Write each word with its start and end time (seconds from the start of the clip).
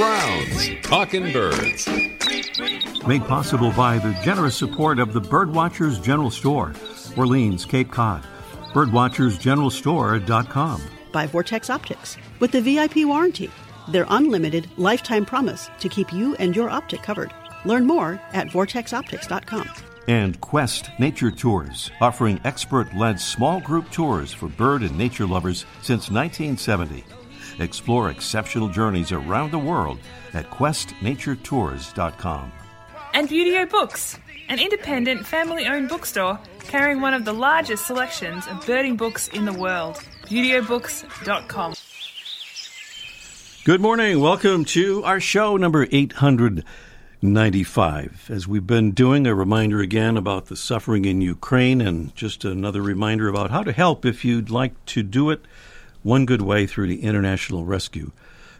Browns, 0.00 0.70
Talking 0.80 1.30
Birds. 1.30 1.86
Made 3.06 3.22
possible 3.24 3.70
by 3.72 3.98
the 3.98 4.18
generous 4.24 4.56
support 4.56 4.98
of 4.98 5.12
the 5.12 5.20
Birdwatchers 5.20 6.02
General 6.02 6.30
Store, 6.30 6.72
Orleans, 7.18 7.66
Cape 7.66 7.90
Cod. 7.90 8.26
Birdwatchersgeneralstore.com. 8.72 10.82
By 11.12 11.26
Vortex 11.26 11.68
Optics 11.68 12.16
with 12.38 12.50
the 12.50 12.62
VIP 12.62 13.04
warranty, 13.04 13.50
their 13.88 14.06
unlimited 14.08 14.70
lifetime 14.78 15.26
promise 15.26 15.68
to 15.80 15.90
keep 15.90 16.14
you 16.14 16.34
and 16.36 16.56
your 16.56 16.70
optic 16.70 17.02
covered. 17.02 17.34
Learn 17.66 17.86
more 17.86 18.18
at 18.32 18.46
vortexoptics.com. 18.46 19.68
And 20.08 20.40
Quest 20.40 20.88
Nature 20.98 21.30
Tours, 21.30 21.90
offering 22.00 22.40
expert 22.44 22.96
led 22.96 23.20
small 23.20 23.60
group 23.60 23.90
tours 23.90 24.32
for 24.32 24.48
bird 24.48 24.82
and 24.82 24.96
nature 24.96 25.26
lovers 25.26 25.66
since 25.82 26.10
1970. 26.10 27.04
Explore 27.58 28.10
exceptional 28.10 28.68
journeys 28.68 29.12
around 29.12 29.50
the 29.50 29.58
world 29.58 29.98
at 30.32 30.50
questnaturetours.com. 30.50 32.52
And 33.12 33.28
Buteo 33.28 33.68
Books, 33.68 34.18
an 34.48 34.60
independent 34.60 35.26
family 35.26 35.66
owned 35.66 35.88
bookstore 35.88 36.38
carrying 36.70 37.00
one 37.00 37.14
of 37.14 37.24
the 37.24 37.32
largest 37.32 37.86
selections 37.86 38.46
of 38.46 38.64
birding 38.64 38.96
books 38.96 39.26
in 39.28 39.44
the 39.44 39.52
world. 39.52 39.96
ButeoBooks.com. 40.26 41.74
Good 43.64 43.80
morning. 43.80 44.20
Welcome 44.20 44.64
to 44.66 45.02
our 45.02 45.18
show 45.18 45.56
number 45.56 45.88
895. 45.90 48.30
As 48.30 48.46
we've 48.46 48.66
been 48.66 48.92
doing, 48.92 49.26
a 49.26 49.34
reminder 49.34 49.80
again 49.80 50.16
about 50.16 50.46
the 50.46 50.54
suffering 50.56 51.04
in 51.04 51.20
Ukraine 51.20 51.80
and 51.80 52.14
just 52.14 52.44
another 52.44 52.80
reminder 52.80 53.28
about 53.28 53.50
how 53.50 53.64
to 53.64 53.72
help 53.72 54.06
if 54.06 54.24
you'd 54.24 54.50
like 54.50 54.84
to 54.86 55.02
do 55.02 55.30
it 55.30 55.44
one 56.02 56.26
good 56.26 56.42
way 56.42 56.66
through 56.66 56.88
the 56.88 57.02
International 57.02 57.64
Rescue 57.64 58.12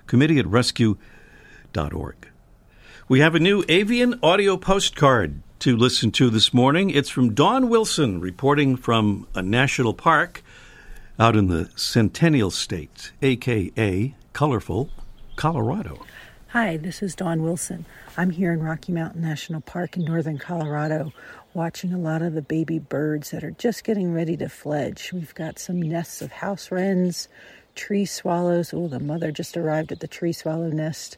Committee 0.07 0.39
at 0.39 0.47
rescue.org. 0.47 2.29
We 3.09 3.21
have 3.21 3.35
a 3.35 3.41
new 3.41 3.65
avian 3.69 4.19
audio 4.23 4.57
postcard 4.57 5.43
to 5.61 5.77
listen 5.77 6.11
to 6.13 6.31
this 6.31 6.55
morning. 6.55 6.91
It's 6.91 7.11
from 7.11 7.35
Dawn 7.35 7.69
Wilson 7.69 8.21
reporting 8.21 8.77
from 8.77 9.27
a 9.35 9.43
national 9.43 9.95
park 9.95 10.43
out 11.19 11.37
in 11.37 11.49
the 11.49 11.71
Centennial 11.77 12.51
State, 12.51 13.13
aka 13.21 14.15
colorful 14.33 14.91
Colorado. 15.37 16.05
Hi, 16.49 16.77
this 16.77 17.03
is 17.03 17.15
Dawn 17.15 17.43
Wilson. 17.43 17.87
I'm 18.17 18.31
here 18.31 18.53
in 18.53 18.61
Rocky 18.63 18.91
Mountain 18.91 19.23
National 19.23 19.61
Park 19.61 19.97
in 19.97 20.05
northern 20.05 20.39
Colorado 20.39 21.13
watching 21.55 21.93
a 21.93 21.99
lot 21.99 22.23
of 22.23 22.35
the 22.35 22.43
baby 22.43 22.79
birds 22.79 23.31
that 23.31 23.43
are 23.43 23.51
just 23.51 23.85
getting 23.85 24.13
ready 24.13 24.37
to 24.37 24.49
fledge. 24.49 25.13
We've 25.13 25.35
got 25.35 25.59
some 25.59 25.81
nests 25.83 26.23
of 26.23 26.33
house 26.33 26.71
wrens, 26.71 27.29
tree 27.75 28.07
swallows. 28.07 28.73
Oh, 28.73 28.89
the 28.89 29.01
mother 29.01 29.33
just 29.33 29.57
arrived 29.57 29.93
at 29.93 30.01
the 30.01 30.09
tree 30.09 30.33
swallow 30.33 30.69
nest. 30.69 31.17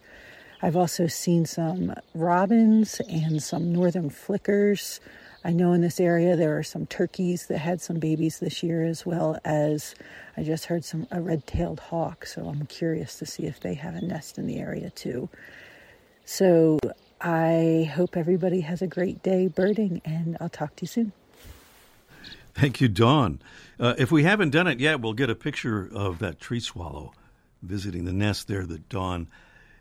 I've 0.63 0.77
also 0.77 1.07
seen 1.07 1.45
some 1.45 1.95
robins 2.15 3.01
and 3.09 3.43
some 3.43 3.73
northern 3.73 4.11
flickers. 4.11 5.01
I 5.45 5.51
know 5.51 5.73
in 5.73 5.81
this 5.81 5.99
area 5.99 6.37
there 6.37 6.57
are 6.57 6.63
some 6.63 6.87
turkeys 6.87 7.49
that 7.49 7.59
had 7.59 7.81
some 7.81 7.99
babies 7.99 8.39
this 8.39 8.63
year, 8.63 8.85
as 8.85 9.05
well 9.05 9.39
as 9.45 9.95
I 10.37 10.45
just 10.45 10.67
heard 10.67 10.85
some 10.85 11.09
a 11.11 11.21
red-tailed 11.21 11.81
hawk. 11.81 12.27
So 12.27 12.47
I'm 12.47 12.67
curious 12.67 13.19
to 13.19 13.27
see 13.27 13.47
if 13.47 13.59
they 13.59 13.75
have 13.75 13.97
a 13.97 14.01
nest 14.01 14.39
in 14.39 14.47
the 14.47 14.61
area 14.61 14.91
too. 14.91 15.29
So 16.25 16.79
I 17.23 17.89
hope 17.95 18.17
everybody 18.17 18.63
has 18.63 18.83
a 18.83 18.89
great 18.89 19.23
day 19.23 19.47
birding, 19.47 20.03
and 20.05 20.37
I'll 20.41 20.49
talk 20.49 20.75
to 20.77 20.83
you 20.83 20.89
soon. 20.89 21.13
Thank 22.53 22.81
you, 22.81 22.89
Dawn. 22.89 23.41
Uh, 23.79 23.95
if 23.97 24.11
we 24.11 24.25
haven't 24.25 24.51
done 24.51 24.67
it 24.67 24.81
yet, 24.81 25.01
we'll 25.01 25.13
get 25.13 25.31
a 25.31 25.35
picture 25.37 25.89
of 25.95 26.19
that 26.19 26.41
tree 26.41 26.61
swallow 26.61 27.13
visiting 27.63 28.05
the 28.05 28.13
nest 28.13 28.49
there 28.49 28.67
that 28.67 28.89
Dawn 28.89 29.29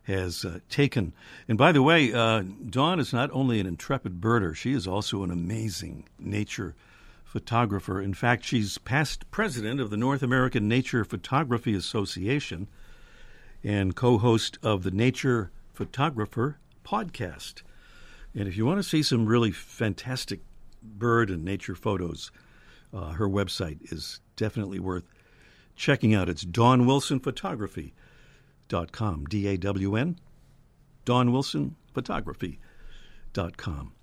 has 0.04 0.46
uh, 0.46 0.60
taken. 0.70 1.14
And 1.48 1.58
by 1.58 1.72
the 1.72 1.82
way, 1.82 2.14
uh, 2.14 2.44
Dawn 2.70 3.00
is 3.00 3.12
not 3.12 3.32
only 3.32 3.60
an 3.60 3.66
intrepid 3.66 4.22
birder, 4.22 4.56
she 4.56 4.74
is 4.74 4.86
also 4.88 5.24
an 5.24 5.32
amazing 5.32 6.08
nature 6.20 6.76
photographer. 7.24 8.02
In 8.02 8.14
fact, 8.14 8.46
she's 8.46 8.78
past 8.78 9.30
president 9.32 9.80
of 9.80 9.90
the 9.90 9.98
North 9.98 10.22
American 10.22 10.68
Nature 10.68 11.04
Photography 11.04 11.74
Association 11.74 12.68
and 13.64 13.96
co 13.96 14.20
host 14.20 14.60
of 14.62 14.84
the 14.84 14.92
Nature 14.92 15.50
Photographer 15.74 16.58
podcast. 16.84 17.64
And 18.34 18.48
if 18.48 18.56
you 18.56 18.66
want 18.66 18.80
to 18.80 18.84
see 18.84 19.04
some 19.04 19.26
really 19.26 19.52
fantastic 19.52 20.40
bird 20.82 21.30
and 21.30 21.44
nature 21.44 21.76
photos, 21.76 22.32
uh, 22.94 23.12
her 23.12 23.28
website 23.28 23.92
is 23.92 24.20
definitely 24.36 24.80
worth 24.80 25.04
checking 25.76 26.14
out. 26.14 26.30
It's 26.30 26.44
Dawn 26.44 26.86
Wilson 26.86 27.20
com. 28.92 29.26
D 29.26 29.48
A 29.48 29.58
W 29.58 29.96
N, 29.96 30.20
Dawn 31.06 31.32
Wilson 31.32 31.76
Photography 31.94 32.60
dot 33.34 33.58
com. 33.58 33.94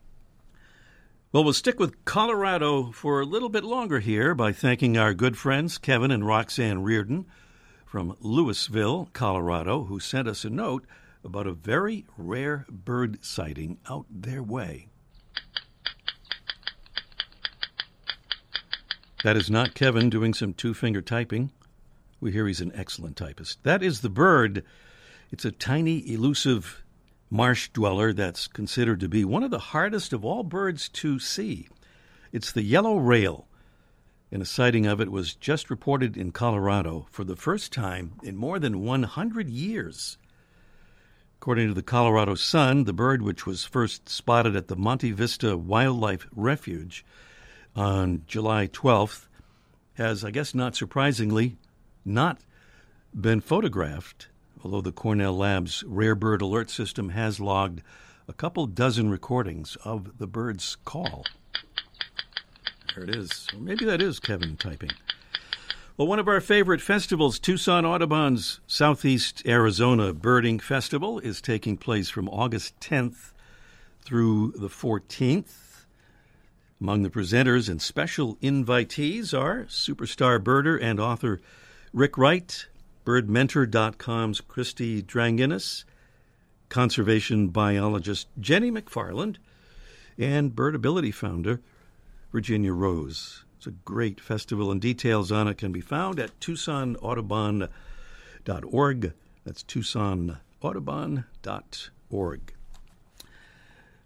Well, 1.30 1.44
we'll 1.44 1.52
stick 1.52 1.78
with 1.78 2.04
Colorado 2.06 2.90
for 2.90 3.20
a 3.20 3.26
little 3.26 3.50
bit 3.50 3.64
longer 3.64 4.00
here 4.00 4.34
by 4.34 4.52
thanking 4.52 4.96
our 4.96 5.12
good 5.12 5.36
friends 5.36 5.76
Kevin 5.76 6.10
and 6.10 6.26
Roxanne 6.26 6.82
Reardon 6.82 7.26
from 7.84 8.16
Louisville, 8.20 9.10
Colorado, 9.12 9.84
who 9.84 10.00
sent 10.00 10.28
us 10.28 10.44
a 10.44 10.50
note 10.50 10.86
about 11.28 11.46
a 11.46 11.52
very 11.52 12.06
rare 12.16 12.64
bird 12.70 13.22
sighting 13.22 13.76
out 13.86 14.06
their 14.08 14.42
way. 14.42 14.88
That 19.22 19.36
is 19.36 19.50
not 19.50 19.74
Kevin 19.74 20.08
doing 20.08 20.32
some 20.32 20.54
two 20.54 20.72
finger 20.72 21.02
typing. 21.02 21.50
We 22.18 22.32
hear 22.32 22.46
he's 22.46 22.62
an 22.62 22.72
excellent 22.74 23.18
typist. 23.18 23.62
That 23.62 23.82
is 23.82 24.00
the 24.00 24.08
bird. 24.08 24.64
It's 25.30 25.44
a 25.44 25.52
tiny, 25.52 25.98
elusive 26.10 26.82
marsh 27.28 27.68
dweller 27.74 28.14
that's 28.14 28.46
considered 28.46 29.00
to 29.00 29.08
be 29.08 29.22
one 29.22 29.42
of 29.42 29.50
the 29.50 29.58
hardest 29.58 30.14
of 30.14 30.24
all 30.24 30.42
birds 30.42 30.88
to 30.88 31.18
see. 31.18 31.68
It's 32.32 32.52
the 32.52 32.62
yellow 32.62 32.96
rail, 32.96 33.48
and 34.32 34.40
a 34.40 34.46
sighting 34.46 34.86
of 34.86 34.98
it 34.98 35.12
was 35.12 35.34
just 35.34 35.68
reported 35.68 36.16
in 36.16 36.32
Colorado 36.32 37.06
for 37.10 37.24
the 37.24 37.36
first 37.36 37.70
time 37.70 38.14
in 38.22 38.34
more 38.34 38.58
than 38.58 38.82
100 38.82 39.50
years. 39.50 40.16
According 41.40 41.68
to 41.68 41.74
the 41.74 41.82
Colorado 41.84 42.34
Sun, 42.34 42.84
the 42.84 42.92
bird, 42.92 43.22
which 43.22 43.46
was 43.46 43.64
first 43.64 44.08
spotted 44.08 44.56
at 44.56 44.66
the 44.66 44.74
Monte 44.74 45.12
Vista 45.12 45.56
Wildlife 45.56 46.26
Refuge 46.34 47.04
on 47.76 48.24
July 48.26 48.66
12th, 48.66 49.28
has, 49.94 50.24
I 50.24 50.32
guess 50.32 50.52
not 50.52 50.74
surprisingly, 50.74 51.56
not 52.04 52.40
been 53.14 53.40
photographed, 53.40 54.28
although 54.64 54.80
the 54.80 54.90
Cornell 54.90 55.36
Labs 55.36 55.84
Rare 55.86 56.16
Bird 56.16 56.42
Alert 56.42 56.70
System 56.70 57.10
has 57.10 57.38
logged 57.38 57.82
a 58.26 58.32
couple 58.32 58.66
dozen 58.66 59.08
recordings 59.08 59.76
of 59.84 60.18
the 60.18 60.26
bird's 60.26 60.76
call. 60.84 61.24
There 62.94 63.04
it 63.04 63.14
is. 63.14 63.46
Maybe 63.56 63.84
that 63.84 64.02
is 64.02 64.18
Kevin 64.18 64.56
typing. 64.56 64.90
Well, 65.98 66.06
one 66.06 66.20
of 66.20 66.28
our 66.28 66.40
favorite 66.40 66.80
festivals, 66.80 67.40
Tucson 67.40 67.84
Audubon's 67.84 68.60
Southeast 68.68 69.42
Arizona 69.44 70.12
Birding 70.12 70.60
Festival, 70.60 71.18
is 71.18 71.40
taking 71.40 71.76
place 71.76 72.08
from 72.08 72.28
August 72.28 72.78
10th 72.78 73.32
through 74.02 74.52
the 74.52 74.68
14th. 74.68 75.86
Among 76.80 77.02
the 77.02 77.10
presenters 77.10 77.68
and 77.68 77.82
special 77.82 78.36
invitees 78.36 79.36
are 79.36 79.64
superstar 79.64 80.38
birder 80.38 80.80
and 80.80 81.00
author 81.00 81.40
Rick 81.92 82.16
Wright, 82.16 82.68
birdmentor.com's 83.04 84.40
Christy 84.40 85.02
Dranginis, 85.02 85.82
conservation 86.68 87.48
biologist 87.48 88.28
Jenny 88.38 88.70
McFarland, 88.70 89.38
and 90.16 90.54
Birdability 90.54 91.12
founder 91.12 91.60
Virginia 92.30 92.72
Rose. 92.72 93.42
A 93.68 93.72
great 93.84 94.18
festival, 94.18 94.72
and 94.72 94.80
details 94.80 95.30
on 95.30 95.46
it 95.46 95.58
can 95.58 95.72
be 95.72 95.82
found 95.82 96.18
at 96.18 96.40
TucsonAudubon.org. 96.40 99.12
That's 99.44 99.62
TucsonAudubon.org. 99.62 102.54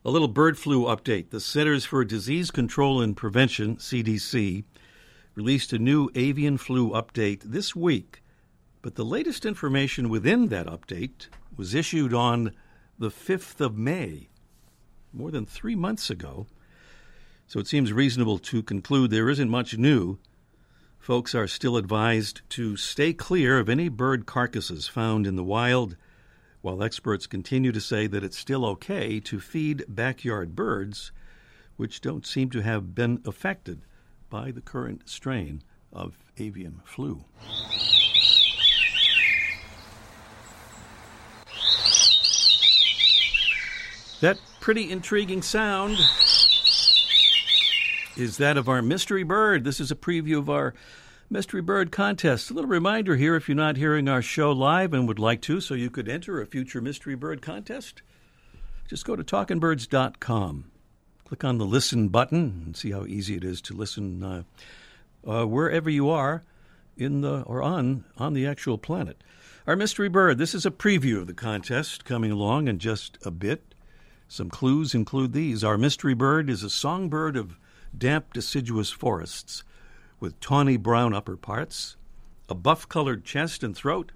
A 0.05 0.11
little 0.11 0.27
bird 0.27 0.59
flu 0.59 0.87
update. 0.87 1.31
The 1.31 1.39
Centers 1.39 1.85
for 1.85 2.05
Disease 2.05 2.51
Control 2.51 3.01
and 3.01 3.17
Prevention, 3.17 3.77
CDC, 3.77 4.65
released 5.37 5.73
a 5.73 5.79
new 5.79 6.11
avian 6.17 6.59
flu 6.59 6.91
update 6.91 7.43
this 7.45 7.77
week, 7.77 8.21
but 8.83 8.97
the 8.97 9.05
latest 9.05 9.47
information 9.47 10.09
within 10.09 10.49
that 10.49 10.67
update 10.67 11.29
was 11.57 11.73
issued 11.73 12.13
on 12.13 12.51
the 12.99 13.11
5th 13.11 13.61
of 13.61 13.79
May, 13.79 14.29
more 15.13 15.31
than 15.31 15.47
three 15.47 15.77
months 15.77 16.11
ago. 16.11 16.49
So 17.53 17.61
it 17.61 17.69
seems 17.69 17.93
reasonable 17.93 18.39
to 18.39 18.63
conclude 18.63 19.11
there 19.11 19.29
isn't 19.29 19.51
much 19.51 19.77
new. 19.77 20.17
Folks 20.99 21.35
are 21.35 21.47
still 21.47 21.77
advised 21.77 22.41
to 22.49 22.79
stay 22.79 23.13
clear 23.13 23.59
of 23.59 23.69
any 23.69 23.91
bird 23.91 24.25
carcasses 24.25 24.89
found 24.89 25.27
in 25.27 25.37
the 25.37 25.45
wild, 25.45 25.95
while 26.63 26.83
experts 26.83 27.27
continue 27.27 27.71
to 27.71 27.79
say 27.79 28.07
that 28.07 28.25
it's 28.25 28.39
still 28.39 28.65
okay 28.65 29.21
to 29.21 29.39
feed 29.39 29.85
backyard 29.87 30.57
birds, 30.57 31.13
which 31.77 32.01
don't 32.01 32.27
seem 32.27 32.49
to 32.49 32.63
have 32.63 32.95
been 32.95 33.21
affected 33.27 33.83
by 34.31 34.51
the 34.51 34.63
current 34.63 35.07
strain 35.07 35.63
of 35.93 36.17
avian 36.39 36.81
flu. 36.87 37.23
That 44.23 44.39
pretty 44.59 44.91
intriguing 44.91 45.43
sound 45.43 45.99
is 48.23 48.37
that 48.37 48.57
of 48.57 48.69
our 48.69 48.81
mystery 48.81 49.25
bird. 49.25 49.65
This 49.65 49.81
is 49.81 49.91
a 49.91 49.97
preview 49.97 50.39
of 50.39 50.49
our 50.49 50.75
mystery 51.29 51.61
bird 51.61 51.91
contest. 51.91 52.51
A 52.51 52.55
little 52.55 52.71
reminder 52.71 53.17
here 53.17 53.35
if 53.35 53.49
you're 53.49 53.57
not 53.57 53.77
hearing 53.77 54.09
our 54.09 54.23
show 54.23 54.53
live 54.53 54.95
and 54.95 55.09
would 55.09 55.19
like 55.19 55.43
to, 55.43 55.61
so 55.61 55.75
you 55.75 55.91
could 55.91 56.09
enter 56.09 56.41
a 56.41 56.47
future 56.47 56.81
mystery 56.81 57.17
bird 57.17 57.43
contest, 57.43 58.01
just 58.89 59.05
go 59.05 59.17
to 59.17 59.25
talkingbirds.com. 59.25 60.71
Click 61.25 61.45
on 61.45 61.59
the 61.59 61.67
listen 61.67 62.09
button 62.09 62.63
and 62.67 62.77
see 62.77 62.93
how 62.93 63.05
easy 63.07 63.35
it 63.37 63.45
is 63.45 63.61
to 63.63 63.75
listen 63.75 64.23
uh, 64.23 64.43
uh, 65.27 65.45
wherever 65.45 65.91
you 65.91 66.09
are 66.09 66.45
in 66.97 67.23
the 67.23 67.43
or 67.43 67.61
on 67.63 68.05
on 68.19 68.35
the 68.35 68.47
actual 68.47 68.79
planet. 68.79 69.23
Our 69.67 69.75
mystery 69.77 70.09
bird. 70.09 70.39
This 70.39 70.55
is 70.55 70.67
a 70.67 70.71
preview 70.71 71.19
of 71.19 71.27
the 71.27 71.35
contest 71.35 72.05
coming 72.05 72.31
along 72.31 72.69
in 72.69 72.79
just 72.79 73.19
a 73.25 73.31
bit. 73.31 73.75
Some 74.29 74.51
clues 74.51 74.95
include 74.95 75.33
these. 75.33 75.65
Our 75.65 75.79
mystery 75.79 76.15
bird 76.15 76.49
is 76.49 76.63
a 76.63 76.71
songbird 76.71 77.37
of 77.37 77.59
damp 77.97 78.33
deciduous 78.33 78.91
forests 78.91 79.65
with 80.21 80.39
tawny 80.41 80.77
brown 80.77 81.13
upper 81.13 81.37
parts, 81.37 81.97
a 82.49 82.55
buff 82.55 82.89
colored 82.89 83.25
chest 83.25 83.63
and 83.63 83.77
throat, 83.77 84.13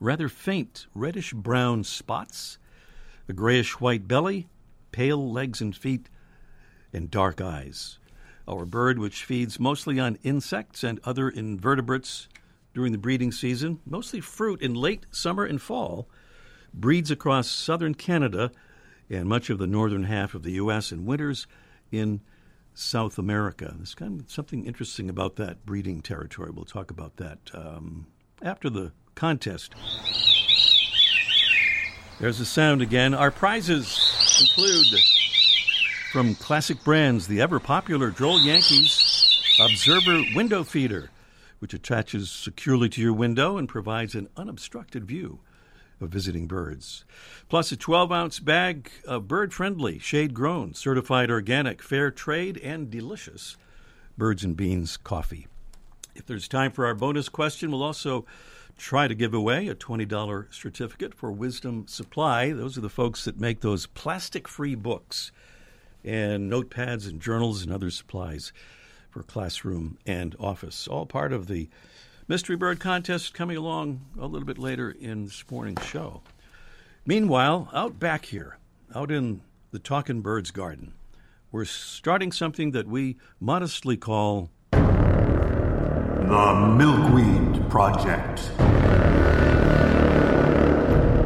rather 0.00 0.28
faint 0.28 0.86
reddish 0.94 1.32
brown 1.32 1.84
spots, 1.84 2.58
a 3.28 3.32
grayish 3.32 3.80
white 3.80 4.08
belly, 4.08 4.48
pale 4.90 5.30
legs 5.30 5.60
and 5.60 5.76
feet, 5.76 6.08
and 6.92 7.10
dark 7.10 7.40
eyes. 7.40 7.98
Our 8.48 8.64
bird, 8.64 8.98
which 8.98 9.24
feeds 9.24 9.60
mostly 9.60 10.00
on 10.00 10.18
insects 10.22 10.82
and 10.82 10.98
other 11.04 11.28
invertebrates 11.28 12.28
during 12.74 12.92
the 12.92 12.98
breeding 12.98 13.32
season, 13.32 13.80
mostly 13.86 14.20
fruit 14.20 14.60
in 14.60 14.74
late 14.74 15.06
summer 15.10 15.44
and 15.44 15.60
fall, 15.60 16.08
breeds 16.74 17.10
across 17.10 17.48
southern 17.48 17.94
Canada 17.94 18.50
and 19.10 19.28
much 19.28 19.50
of 19.50 19.58
the 19.58 19.66
northern 19.66 20.04
half 20.04 20.34
of 20.34 20.42
the 20.42 20.52
U.S. 20.52 20.90
in 20.90 21.04
winters 21.04 21.46
in 21.90 22.20
South 22.74 23.18
America. 23.18 23.72
There's 23.76 23.94
kind 23.94 24.20
of 24.20 24.30
something 24.30 24.64
interesting 24.64 25.08
about 25.10 25.36
that 25.36 25.64
breeding 25.66 26.00
territory. 26.00 26.50
We'll 26.50 26.64
talk 26.64 26.90
about 26.90 27.16
that 27.16 27.38
um, 27.54 28.06
after 28.42 28.70
the 28.70 28.92
contest. 29.14 29.74
There's 32.20 32.38
the 32.38 32.44
sound 32.44 32.82
again. 32.82 33.14
Our 33.14 33.30
prizes 33.30 33.98
include 34.40 35.00
from 36.12 36.34
classic 36.36 36.82
brands 36.84 37.26
the 37.26 37.40
ever 37.40 37.58
popular 37.58 38.10
Droll 38.10 38.40
Yankees 38.40 39.12
Observer 39.60 40.22
Window 40.34 40.62
Feeder, 40.64 41.10
which 41.58 41.74
attaches 41.74 42.30
securely 42.30 42.88
to 42.90 43.00
your 43.00 43.12
window 43.12 43.56
and 43.56 43.68
provides 43.68 44.14
an 44.14 44.28
unobstructed 44.36 45.04
view 45.04 45.40
of 46.02 46.10
visiting 46.10 46.46
birds. 46.46 47.04
Plus, 47.48 47.72
a 47.72 47.76
12 47.76 48.12
ounce 48.12 48.40
bag 48.40 48.90
of 49.06 49.28
bird 49.28 49.54
friendly, 49.54 49.98
shade 49.98 50.34
grown, 50.34 50.74
certified 50.74 51.30
organic, 51.30 51.82
fair 51.82 52.10
trade, 52.10 52.58
and 52.58 52.90
delicious 52.90 53.56
birds 54.16 54.44
and 54.44 54.56
beans 54.56 54.96
coffee. 54.96 55.46
If 56.14 56.26
there's 56.26 56.48
time 56.48 56.72
for 56.72 56.86
our 56.86 56.94
bonus 56.94 57.28
question, 57.28 57.70
we'll 57.70 57.82
also 57.82 58.26
try 58.76 59.08
to 59.08 59.14
give 59.14 59.34
away 59.34 59.68
a 59.68 59.74
$20 59.74 60.52
certificate 60.52 61.14
for 61.14 61.32
Wisdom 61.32 61.86
Supply. 61.88 62.52
Those 62.52 62.76
are 62.76 62.82
the 62.82 62.88
folks 62.88 63.24
that 63.24 63.40
make 63.40 63.60
those 63.60 63.86
plastic 63.86 64.48
free 64.48 64.74
books 64.74 65.32
and 66.04 66.50
notepads 66.50 67.08
and 67.08 67.20
journals 67.20 67.62
and 67.62 67.72
other 67.72 67.90
supplies 67.90 68.52
for 69.10 69.22
classroom 69.22 69.98
and 70.06 70.34
office. 70.40 70.88
All 70.88 71.06
part 71.06 71.32
of 71.32 71.46
the 71.46 71.68
Mystery 72.28 72.54
Bird 72.54 72.78
contest 72.78 73.34
coming 73.34 73.56
along 73.56 74.00
a 74.18 74.26
little 74.26 74.46
bit 74.46 74.58
later 74.58 74.90
in 74.90 75.24
this 75.24 75.44
morning's 75.50 75.84
show. 75.84 76.22
Meanwhile, 77.04 77.68
out 77.74 77.98
back 77.98 78.26
here, 78.26 78.58
out 78.94 79.10
in 79.10 79.40
the 79.72 79.80
Talking 79.80 80.20
Birds 80.20 80.52
garden, 80.52 80.94
we're 81.50 81.64
starting 81.64 82.30
something 82.30 82.70
that 82.70 82.86
we 82.86 83.16
modestly 83.40 83.96
call 83.96 84.50
the 84.70 84.78
Milkweed 86.76 87.68
Project. 87.68 88.52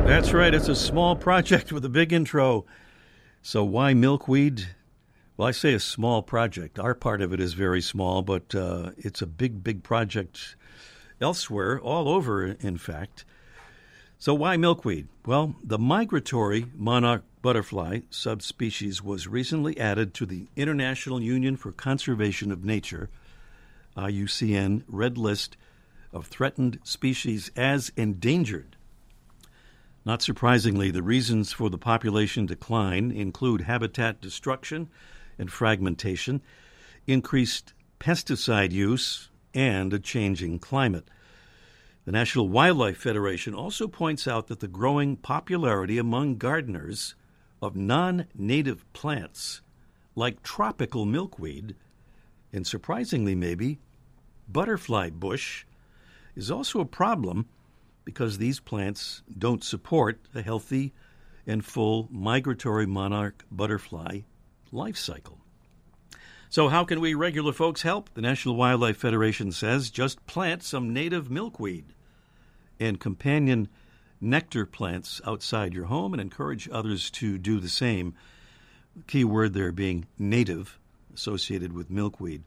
That's 0.06 0.32
right, 0.32 0.54
it's 0.54 0.68
a 0.68 0.74
small 0.74 1.14
project 1.14 1.72
with 1.72 1.84
a 1.84 1.90
big 1.90 2.14
intro. 2.14 2.64
So, 3.42 3.62
why 3.64 3.92
milkweed? 3.92 4.66
Well, 5.36 5.48
I 5.48 5.50
say 5.50 5.74
a 5.74 5.80
small 5.80 6.22
project. 6.22 6.78
Our 6.78 6.94
part 6.94 7.20
of 7.20 7.34
it 7.34 7.40
is 7.40 7.52
very 7.52 7.82
small, 7.82 8.22
but 8.22 8.54
uh, 8.54 8.92
it's 8.96 9.20
a 9.20 9.26
big, 9.26 9.62
big 9.62 9.82
project 9.82 10.56
elsewhere, 11.20 11.78
all 11.78 12.08
over, 12.08 12.46
in 12.46 12.78
fact. 12.78 13.26
So, 14.18 14.32
why 14.32 14.56
milkweed? 14.56 15.08
Well, 15.26 15.54
the 15.62 15.78
migratory 15.78 16.66
monarch 16.74 17.22
butterfly 17.42 18.00
subspecies 18.08 19.02
was 19.02 19.28
recently 19.28 19.78
added 19.78 20.14
to 20.14 20.24
the 20.24 20.46
International 20.56 21.20
Union 21.20 21.56
for 21.56 21.70
Conservation 21.70 22.50
of 22.50 22.64
Nature, 22.64 23.10
IUCN, 23.94 24.84
Red 24.88 25.18
List 25.18 25.58
of 26.14 26.28
Threatened 26.28 26.78
Species 26.82 27.50
as 27.54 27.92
Endangered. 27.94 28.74
Not 30.06 30.22
surprisingly, 30.22 30.90
the 30.90 31.02
reasons 31.02 31.52
for 31.52 31.68
the 31.68 31.76
population 31.76 32.46
decline 32.46 33.10
include 33.10 33.62
habitat 33.62 34.22
destruction 34.22 34.88
and 35.38 35.50
fragmentation, 35.50 36.42
increased 37.06 37.74
pesticide 37.98 38.72
use, 38.72 39.30
and 39.54 39.92
a 39.92 39.98
changing 39.98 40.58
climate. 40.58 41.08
The 42.04 42.12
National 42.12 42.48
Wildlife 42.48 42.98
Federation 42.98 43.54
also 43.54 43.88
points 43.88 44.28
out 44.28 44.46
that 44.46 44.60
the 44.60 44.68
growing 44.68 45.16
popularity 45.16 45.98
among 45.98 46.36
gardeners 46.36 47.14
of 47.60 47.74
non 47.74 48.26
native 48.34 48.90
plants 48.92 49.62
like 50.14 50.42
tropical 50.42 51.04
milkweed, 51.04 51.74
and 52.52 52.66
surprisingly, 52.66 53.34
maybe, 53.34 53.80
butterfly 54.48 55.10
bush, 55.10 55.64
is 56.36 56.50
also 56.50 56.80
a 56.80 56.86
problem 56.86 57.46
because 58.04 58.38
these 58.38 58.60
plants 58.60 59.22
don't 59.36 59.64
support 59.64 60.20
a 60.34 60.42
healthy 60.42 60.92
and 61.46 61.64
full 61.64 62.08
migratory 62.10 62.86
monarch 62.86 63.44
butterfly 63.50 64.20
life 64.72 64.96
cycle. 64.96 65.38
So, 66.48 66.68
how 66.68 66.84
can 66.84 67.00
we 67.00 67.14
regular 67.14 67.52
folks 67.52 67.82
help? 67.82 68.14
The 68.14 68.22
National 68.22 68.56
Wildlife 68.56 68.96
Federation 68.96 69.52
says 69.52 69.90
just 69.90 70.24
plant 70.26 70.62
some 70.62 70.92
native 70.92 71.30
milkweed 71.30 71.86
and 72.78 73.00
companion 73.00 73.68
nectar 74.20 74.64
plants 74.64 75.20
outside 75.26 75.74
your 75.74 75.86
home 75.86 76.14
and 76.14 76.20
encourage 76.20 76.68
others 76.70 77.10
to 77.10 77.38
do 77.38 77.60
the 77.60 77.68
same. 77.68 78.14
Key 79.06 79.24
word 79.24 79.52
there 79.52 79.72
being 79.72 80.06
native, 80.18 80.78
associated 81.14 81.72
with 81.72 81.90
milkweed. 81.90 82.44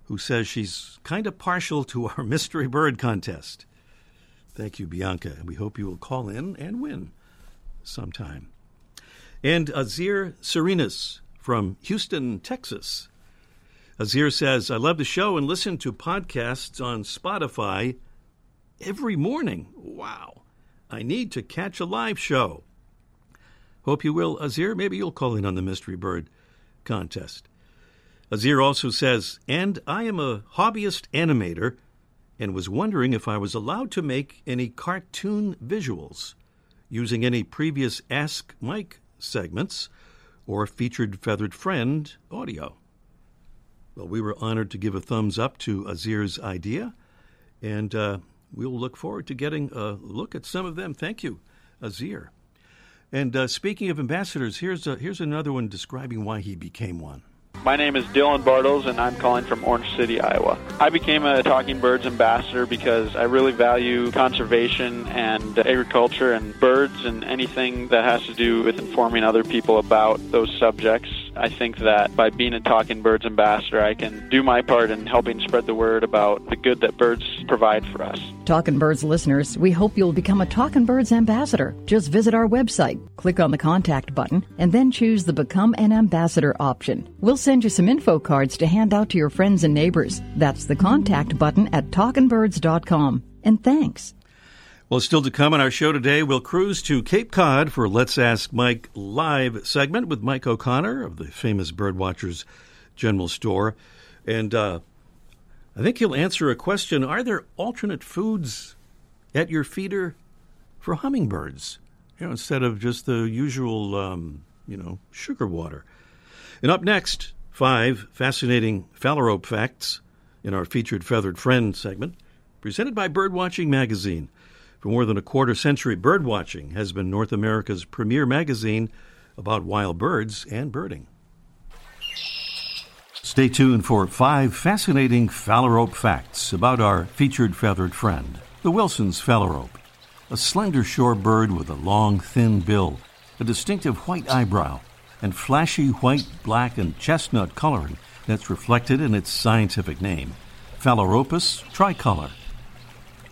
who 0.07 0.19
says 0.19 0.49
she's 0.49 0.99
kind 1.05 1.27
of 1.27 1.39
partial 1.39 1.85
to 1.85 2.09
our 2.09 2.25
mystery 2.25 2.67
bird 2.67 2.99
contest. 2.99 3.67
Thank 4.55 4.79
you, 4.79 4.87
Bianca. 4.87 5.37
We 5.45 5.55
hope 5.55 5.79
you 5.79 5.87
will 5.87 5.99
call 5.99 6.29
in 6.29 6.57
and 6.57 6.81
win 6.81 7.13
sometime. 7.83 8.49
And 9.43 9.69
Azir 9.69 10.35
Serenas 10.41 11.21
from 11.39 11.77
Houston, 11.83 12.41
Texas 12.41 13.09
Azir 13.99 14.31
says, 14.31 14.71
I 14.71 14.77
love 14.77 14.99
the 14.99 15.05
show 15.05 15.39
and 15.39 15.47
listen 15.47 15.79
to 15.79 15.93
podcasts 15.93 16.85
on 16.85 17.03
Spotify 17.03 17.97
every 18.79 19.17
morning. 19.17 19.69
Wow. 19.75 20.43
I 20.91 21.03
need 21.03 21.33
to 21.33 21.43
catch 21.43 21.81
a 21.81 21.87
live 21.87 22.19
show. 22.19 22.63
Hope 23.85 24.05
you 24.05 24.13
will, 24.13 24.37
Azir. 24.39 24.77
Maybe 24.77 24.99
you'll 24.99 25.13
call 25.13 25.35
in 25.35 25.47
on 25.47 25.55
the 25.55 25.63
Mystery 25.63 25.97
Bird 25.97 26.29
contest. 26.85 27.49
Azir 28.31 28.63
also 28.63 28.91
says, 28.91 29.39
and 29.47 29.79
I 29.87 30.03
am 30.03 30.19
a 30.19 30.43
hobbyist 30.55 31.07
animator 31.15 31.77
and 32.39 32.55
was 32.55 32.69
wondering 32.69 33.13
if 33.13 33.29
I 33.29 33.39
was 33.39 33.55
allowed 33.55 33.91
to 33.93 34.03
make 34.03 34.43
any 34.47 34.69
cartoon 34.69 35.57
visuals 35.65 36.35
using 36.89 37.25
any 37.25 37.43
previous 37.43 38.03
Ask 38.11 38.55
Mike 38.61 39.01
segments 39.19 39.89
or 40.47 40.67
featured 40.67 41.21
Feathered 41.21 41.55
Friend 41.55 42.13
audio. 42.31 42.77
Well, 43.95 44.09
we 44.09 44.21
were 44.21 44.37
honored 44.41 44.71
to 44.73 44.79
give 44.79 44.95
a 44.95 45.01
thumbs 45.01 45.39
up 45.39 45.57
to 45.59 45.85
Azir's 45.85 46.39
idea, 46.39 46.95
and 47.63 47.95
uh, 47.95 48.19
we'll 48.53 48.79
look 48.79 48.97
forward 48.97 49.27
to 49.29 49.35
getting 49.35 49.71
a 49.73 49.93
look 49.93 50.35
at 50.35 50.45
some 50.45 50.67
of 50.67 50.77
them. 50.77 50.95
Thank 50.95 51.23
you, 51.23 51.41
Azir. 51.81 52.29
And 53.13 53.35
uh, 53.35 53.47
speaking 53.47 53.89
of 53.89 53.99
ambassadors, 53.99 54.59
here's 54.59 54.87
a, 54.87 54.97
here's 54.97 55.21
another 55.21 55.53
one 55.53 55.69
describing 55.69 56.25
why 56.25 56.41
he 56.41 56.57
became 56.57 56.99
one. 56.99 57.23
My 57.65 57.77
name 57.77 57.97
is 57.97 58.05
Dylan 58.07 58.43
Bartles, 58.43 58.87
and 58.87 59.01
I'm 59.01 59.17
calling 59.17 59.45
from 59.45 59.65
Orange 59.65 59.91
City, 59.97 60.21
Iowa. 60.21 60.57
I 60.79 60.89
became 60.91 61.25
a 61.25 61.43
Talking 61.43 61.81
Birds 61.81 62.07
ambassador 62.07 62.65
because 62.65 63.17
I 63.17 63.25
really 63.25 63.53
value 63.53 64.13
conservation 64.13 65.07
and 65.09 65.59
agriculture 65.59 66.33
and 66.33 66.59
birds 66.61 67.05
and 67.05 67.25
anything 67.25 67.89
that 67.89 68.05
has 68.05 68.25
to 68.27 68.35
do 68.35 68.63
with 68.63 68.79
informing 68.79 69.25
other 69.25 69.43
people 69.43 69.79
about 69.79 70.21
those 70.31 70.57
subjects. 70.59 71.11
I 71.37 71.49
think 71.49 71.79
that 71.79 72.15
by 72.17 72.31
being 72.31 72.55
a 72.55 72.61
Talking 72.61 73.03
Birds 73.03 73.25
ambassador, 73.25 73.81
I 73.81 73.95
can 73.95 74.29
do 74.29 74.43
my 74.43 74.63
part 74.63 74.91
in 74.91 75.07
helping 75.07 75.41
spread 75.41 75.67
the 75.67 75.75
word 75.75 76.03
about 76.05 76.49
the 76.49 76.57
good 76.57 76.81
that 76.81 76.97
birds 76.97 77.25
provide 77.47 77.87
for 77.87 78.03
us. 78.03 78.21
Talking 78.45 78.79
Birds 78.79 79.05
listeners, 79.05 79.59
we 79.59 79.71
hope 79.71 79.97
you'll 79.97 80.13
become 80.13 80.41
a 80.41 80.47
Talking 80.47 80.85
Birds 80.85 81.13
ambassador. 81.13 81.75
Just 81.85 82.09
visit 82.09 82.35
our 82.35 82.49
website, 82.49 83.01
click 83.17 83.41
on 83.41 83.51
the 83.51 83.59
contact 83.59 84.15
button, 84.15 84.45
and 84.59 84.73
then 84.73 84.91
choose 84.91 85.25
the 85.25 85.33
Become 85.33 85.75
an 85.79 85.93
Ambassador 85.93 86.57
option. 86.61 87.09
We'll 87.21 87.37
send 87.37 87.65
you 87.65 87.71
some 87.71 87.89
info 87.89 88.19
cards 88.19 88.57
to 88.59 88.67
hand 88.67 88.95
out 88.95 89.11
to 89.11 89.19
your 89.19 89.31
friends 89.31 89.65
and 89.65 89.75
neighbors. 89.75 90.23
That's 90.37 90.65
the 90.65 90.77
contact 90.77 91.39
button 91.39 91.69
at 91.75 91.91
talkingbirds.com. 91.91 93.23
And 93.45 93.63
thanks. 93.63 94.15
Well, 94.89 95.01
still 95.01 95.23
to 95.23 95.33
come 95.33 95.53
on 95.53 95.61
our 95.61 95.73
show 95.73 95.91
today, 95.91 96.23
we'll 96.23 96.41
cruise 96.41 96.81
to 96.83 97.03
Cape 97.03 97.33
Cod 97.33 97.73
for 97.73 97.89
Let's 97.89 98.17
Ask 98.19 98.53
Mike 98.53 98.89
live 98.95 99.67
segment 99.67 100.07
with 100.07 100.23
Mike 100.23 100.47
O'Connor 100.47 101.03
of 101.03 101.17
the 101.17 101.25
famous 101.25 101.73
Birdwatchers 101.73 102.45
General 102.95 103.27
Store. 103.27 103.75
And 104.25 104.55
uh, 104.55 104.79
I 105.75 105.83
think 105.83 105.99
he'll 105.99 106.15
answer 106.15 106.51
a 106.51 106.55
question 106.55 107.03
Are 107.03 107.25
there 107.25 107.47
alternate 107.57 108.05
foods 108.05 108.77
at 109.35 109.51
your 109.51 109.65
feeder 109.65 110.15
for 110.79 110.95
hummingbirds? 110.95 111.81
You 112.21 112.27
know, 112.27 112.31
instead 112.31 112.63
of 112.63 112.79
just 112.79 113.07
the 113.07 113.25
usual, 113.25 113.97
um, 113.97 114.45
you 114.69 114.77
know, 114.77 115.01
sugar 115.11 115.49
water. 115.49 115.85
And 116.63 116.71
up 116.71 116.85
next, 116.85 117.33
five 117.51 118.07
fascinating 118.13 118.87
phalarope 118.97 119.47
facts 119.47 120.01
in 120.45 120.55
our 120.55 120.65
featured 120.65 121.05
feathered 121.05 121.41
friend 121.41 121.75
segment, 121.75 122.15
presented 122.61 122.95
by 122.95 123.09
Birdwatching 123.09 123.67
Magazine. 123.67 124.29
For 124.87 124.91
more 124.91 125.05
than 125.05 125.17
a 125.17 125.21
quarter 125.23 125.57
century, 125.57 125.97
Birdwatching 125.97 126.75
has 126.75 126.93
been 126.93 127.11
North 127.11 127.33
America's 127.33 127.85
premier 127.85 128.25
magazine 128.25 128.89
about 129.37 129.65
wild 129.65 129.99
birds 129.99 130.47
and 130.49 130.71
birding. 130.71 131.09
Stay 133.15 133.49
tuned 133.49 133.85
for 133.85 134.07
five 134.07 134.55
fascinating 134.55 135.29
phalarope 135.29 135.97
facts 135.97 136.53
about 136.53 136.79
our 136.79 137.07
featured 137.07 137.57
feathered 137.57 137.97
friend, 137.97 138.39
the 138.63 138.71
Wilson's 138.71 139.21
phalarope, 139.21 139.77
a 140.31 140.37
slender 140.37 140.85
shore 140.85 141.17
bird 141.17 141.51
with 141.51 141.69
a 141.69 141.75
long, 141.75 142.21
thin 142.21 142.61
bill, 142.61 143.01
a 143.41 143.45
distinctive 143.45 144.07
white 144.07 144.31
eyebrow, 144.31 144.79
and 145.21 145.35
flashy 145.35 145.89
white, 145.89 146.29
black, 146.45 146.79
and 146.79 146.97
chestnut 146.97 147.57
coloring 147.57 147.99
that's 148.29 148.51
reflected 148.51 149.01
in 149.01 149.17
its 149.17 149.31
scientific 149.31 150.01
name, 150.01 150.35
Phalaropus 150.79 151.65
tricolor. 151.73 152.31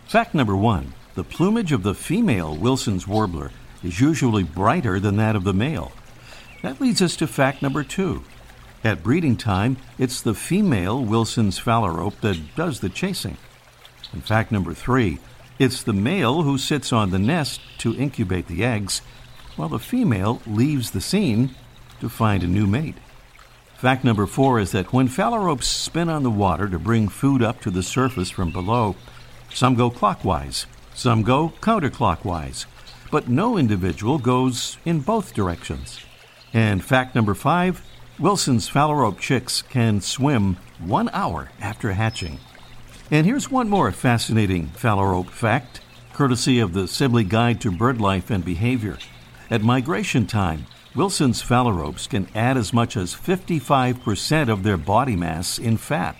Fact 0.05 0.35
number 0.35 0.57
one 0.57 0.91
the 1.15 1.23
plumage 1.23 1.71
of 1.71 1.83
the 1.83 1.95
female 1.95 2.55
Wilson's 2.55 3.07
warbler 3.07 3.51
is 3.83 4.01
usually 4.01 4.43
brighter 4.43 4.99
than 4.99 5.15
that 5.17 5.35
of 5.35 5.45
the 5.45 5.53
male. 5.53 5.91
That 6.61 6.81
leads 6.81 7.01
us 7.01 7.15
to 7.17 7.27
fact 7.27 7.61
number 7.61 7.83
two. 7.83 8.23
At 8.83 9.01
breeding 9.01 9.37
time, 9.37 9.77
it's 9.97 10.21
the 10.21 10.33
female 10.33 11.03
Wilson's 11.03 11.59
phalarope 11.59 12.19
that 12.21 12.55
does 12.55 12.81
the 12.81 12.89
chasing. 12.89 13.37
And 14.11 14.23
fact 14.23 14.51
number 14.51 14.73
three, 14.73 15.19
it's 15.57 15.81
the 15.81 15.93
male 15.93 16.43
who 16.43 16.57
sits 16.57 16.91
on 16.91 17.11
the 17.11 17.19
nest 17.19 17.61
to 17.79 17.95
incubate 17.95 18.47
the 18.47 18.65
eggs, 18.65 19.01
while 19.55 19.69
the 19.69 19.79
female 19.79 20.41
leaves 20.45 20.91
the 20.91 21.01
scene 21.01 21.55
to 22.01 22.09
find 22.09 22.43
a 22.43 22.47
new 22.47 22.67
mate. 22.67 22.97
Fact 23.77 24.03
number 24.03 24.25
four 24.25 24.59
is 24.59 24.71
that 24.71 24.91
when 24.91 25.07
phalaropes 25.07 25.67
spin 25.67 26.09
on 26.09 26.23
the 26.23 26.29
water 26.29 26.67
to 26.67 26.77
bring 26.77 27.07
food 27.07 27.41
up 27.41 27.61
to 27.61 27.71
the 27.71 27.83
surface 27.83 28.29
from 28.29 28.51
below, 28.51 28.95
some 29.53 29.75
go 29.75 29.89
clockwise, 29.89 30.65
some 30.95 31.21
go 31.21 31.53
counterclockwise, 31.61 32.65
but 33.11 33.27
no 33.27 33.57
individual 33.57 34.17
goes 34.17 34.77
in 34.85 35.01
both 35.01 35.33
directions. 35.33 35.99
And 36.53 36.83
fact 36.83 37.13
number 37.13 37.33
five 37.33 37.85
Wilson's 38.17 38.69
phalarope 38.69 39.19
chicks 39.19 39.61
can 39.61 39.99
swim 39.99 40.55
one 40.79 41.09
hour 41.11 41.51
after 41.59 41.91
hatching. 41.91 42.39
And 43.11 43.25
here's 43.25 43.51
one 43.51 43.67
more 43.67 43.91
fascinating 43.91 44.67
phalarope 44.67 45.29
fact, 45.29 45.81
courtesy 46.13 46.59
of 46.59 46.71
the 46.71 46.87
Sibley 46.87 47.25
Guide 47.25 47.59
to 47.61 47.71
Bird 47.71 47.99
Life 47.99 48.31
and 48.31 48.43
Behavior. 48.43 48.97
At 49.51 49.61
migration 49.61 50.27
time, 50.27 50.65
Wilson's 50.95 51.41
phalaropes 51.41 52.07
can 52.07 52.29
add 52.33 52.55
as 52.55 52.71
much 52.71 52.95
as 52.95 53.13
55% 53.13 54.47
of 54.47 54.63
their 54.63 54.77
body 54.77 55.17
mass 55.17 55.59
in 55.59 55.75
fat. 55.75 56.15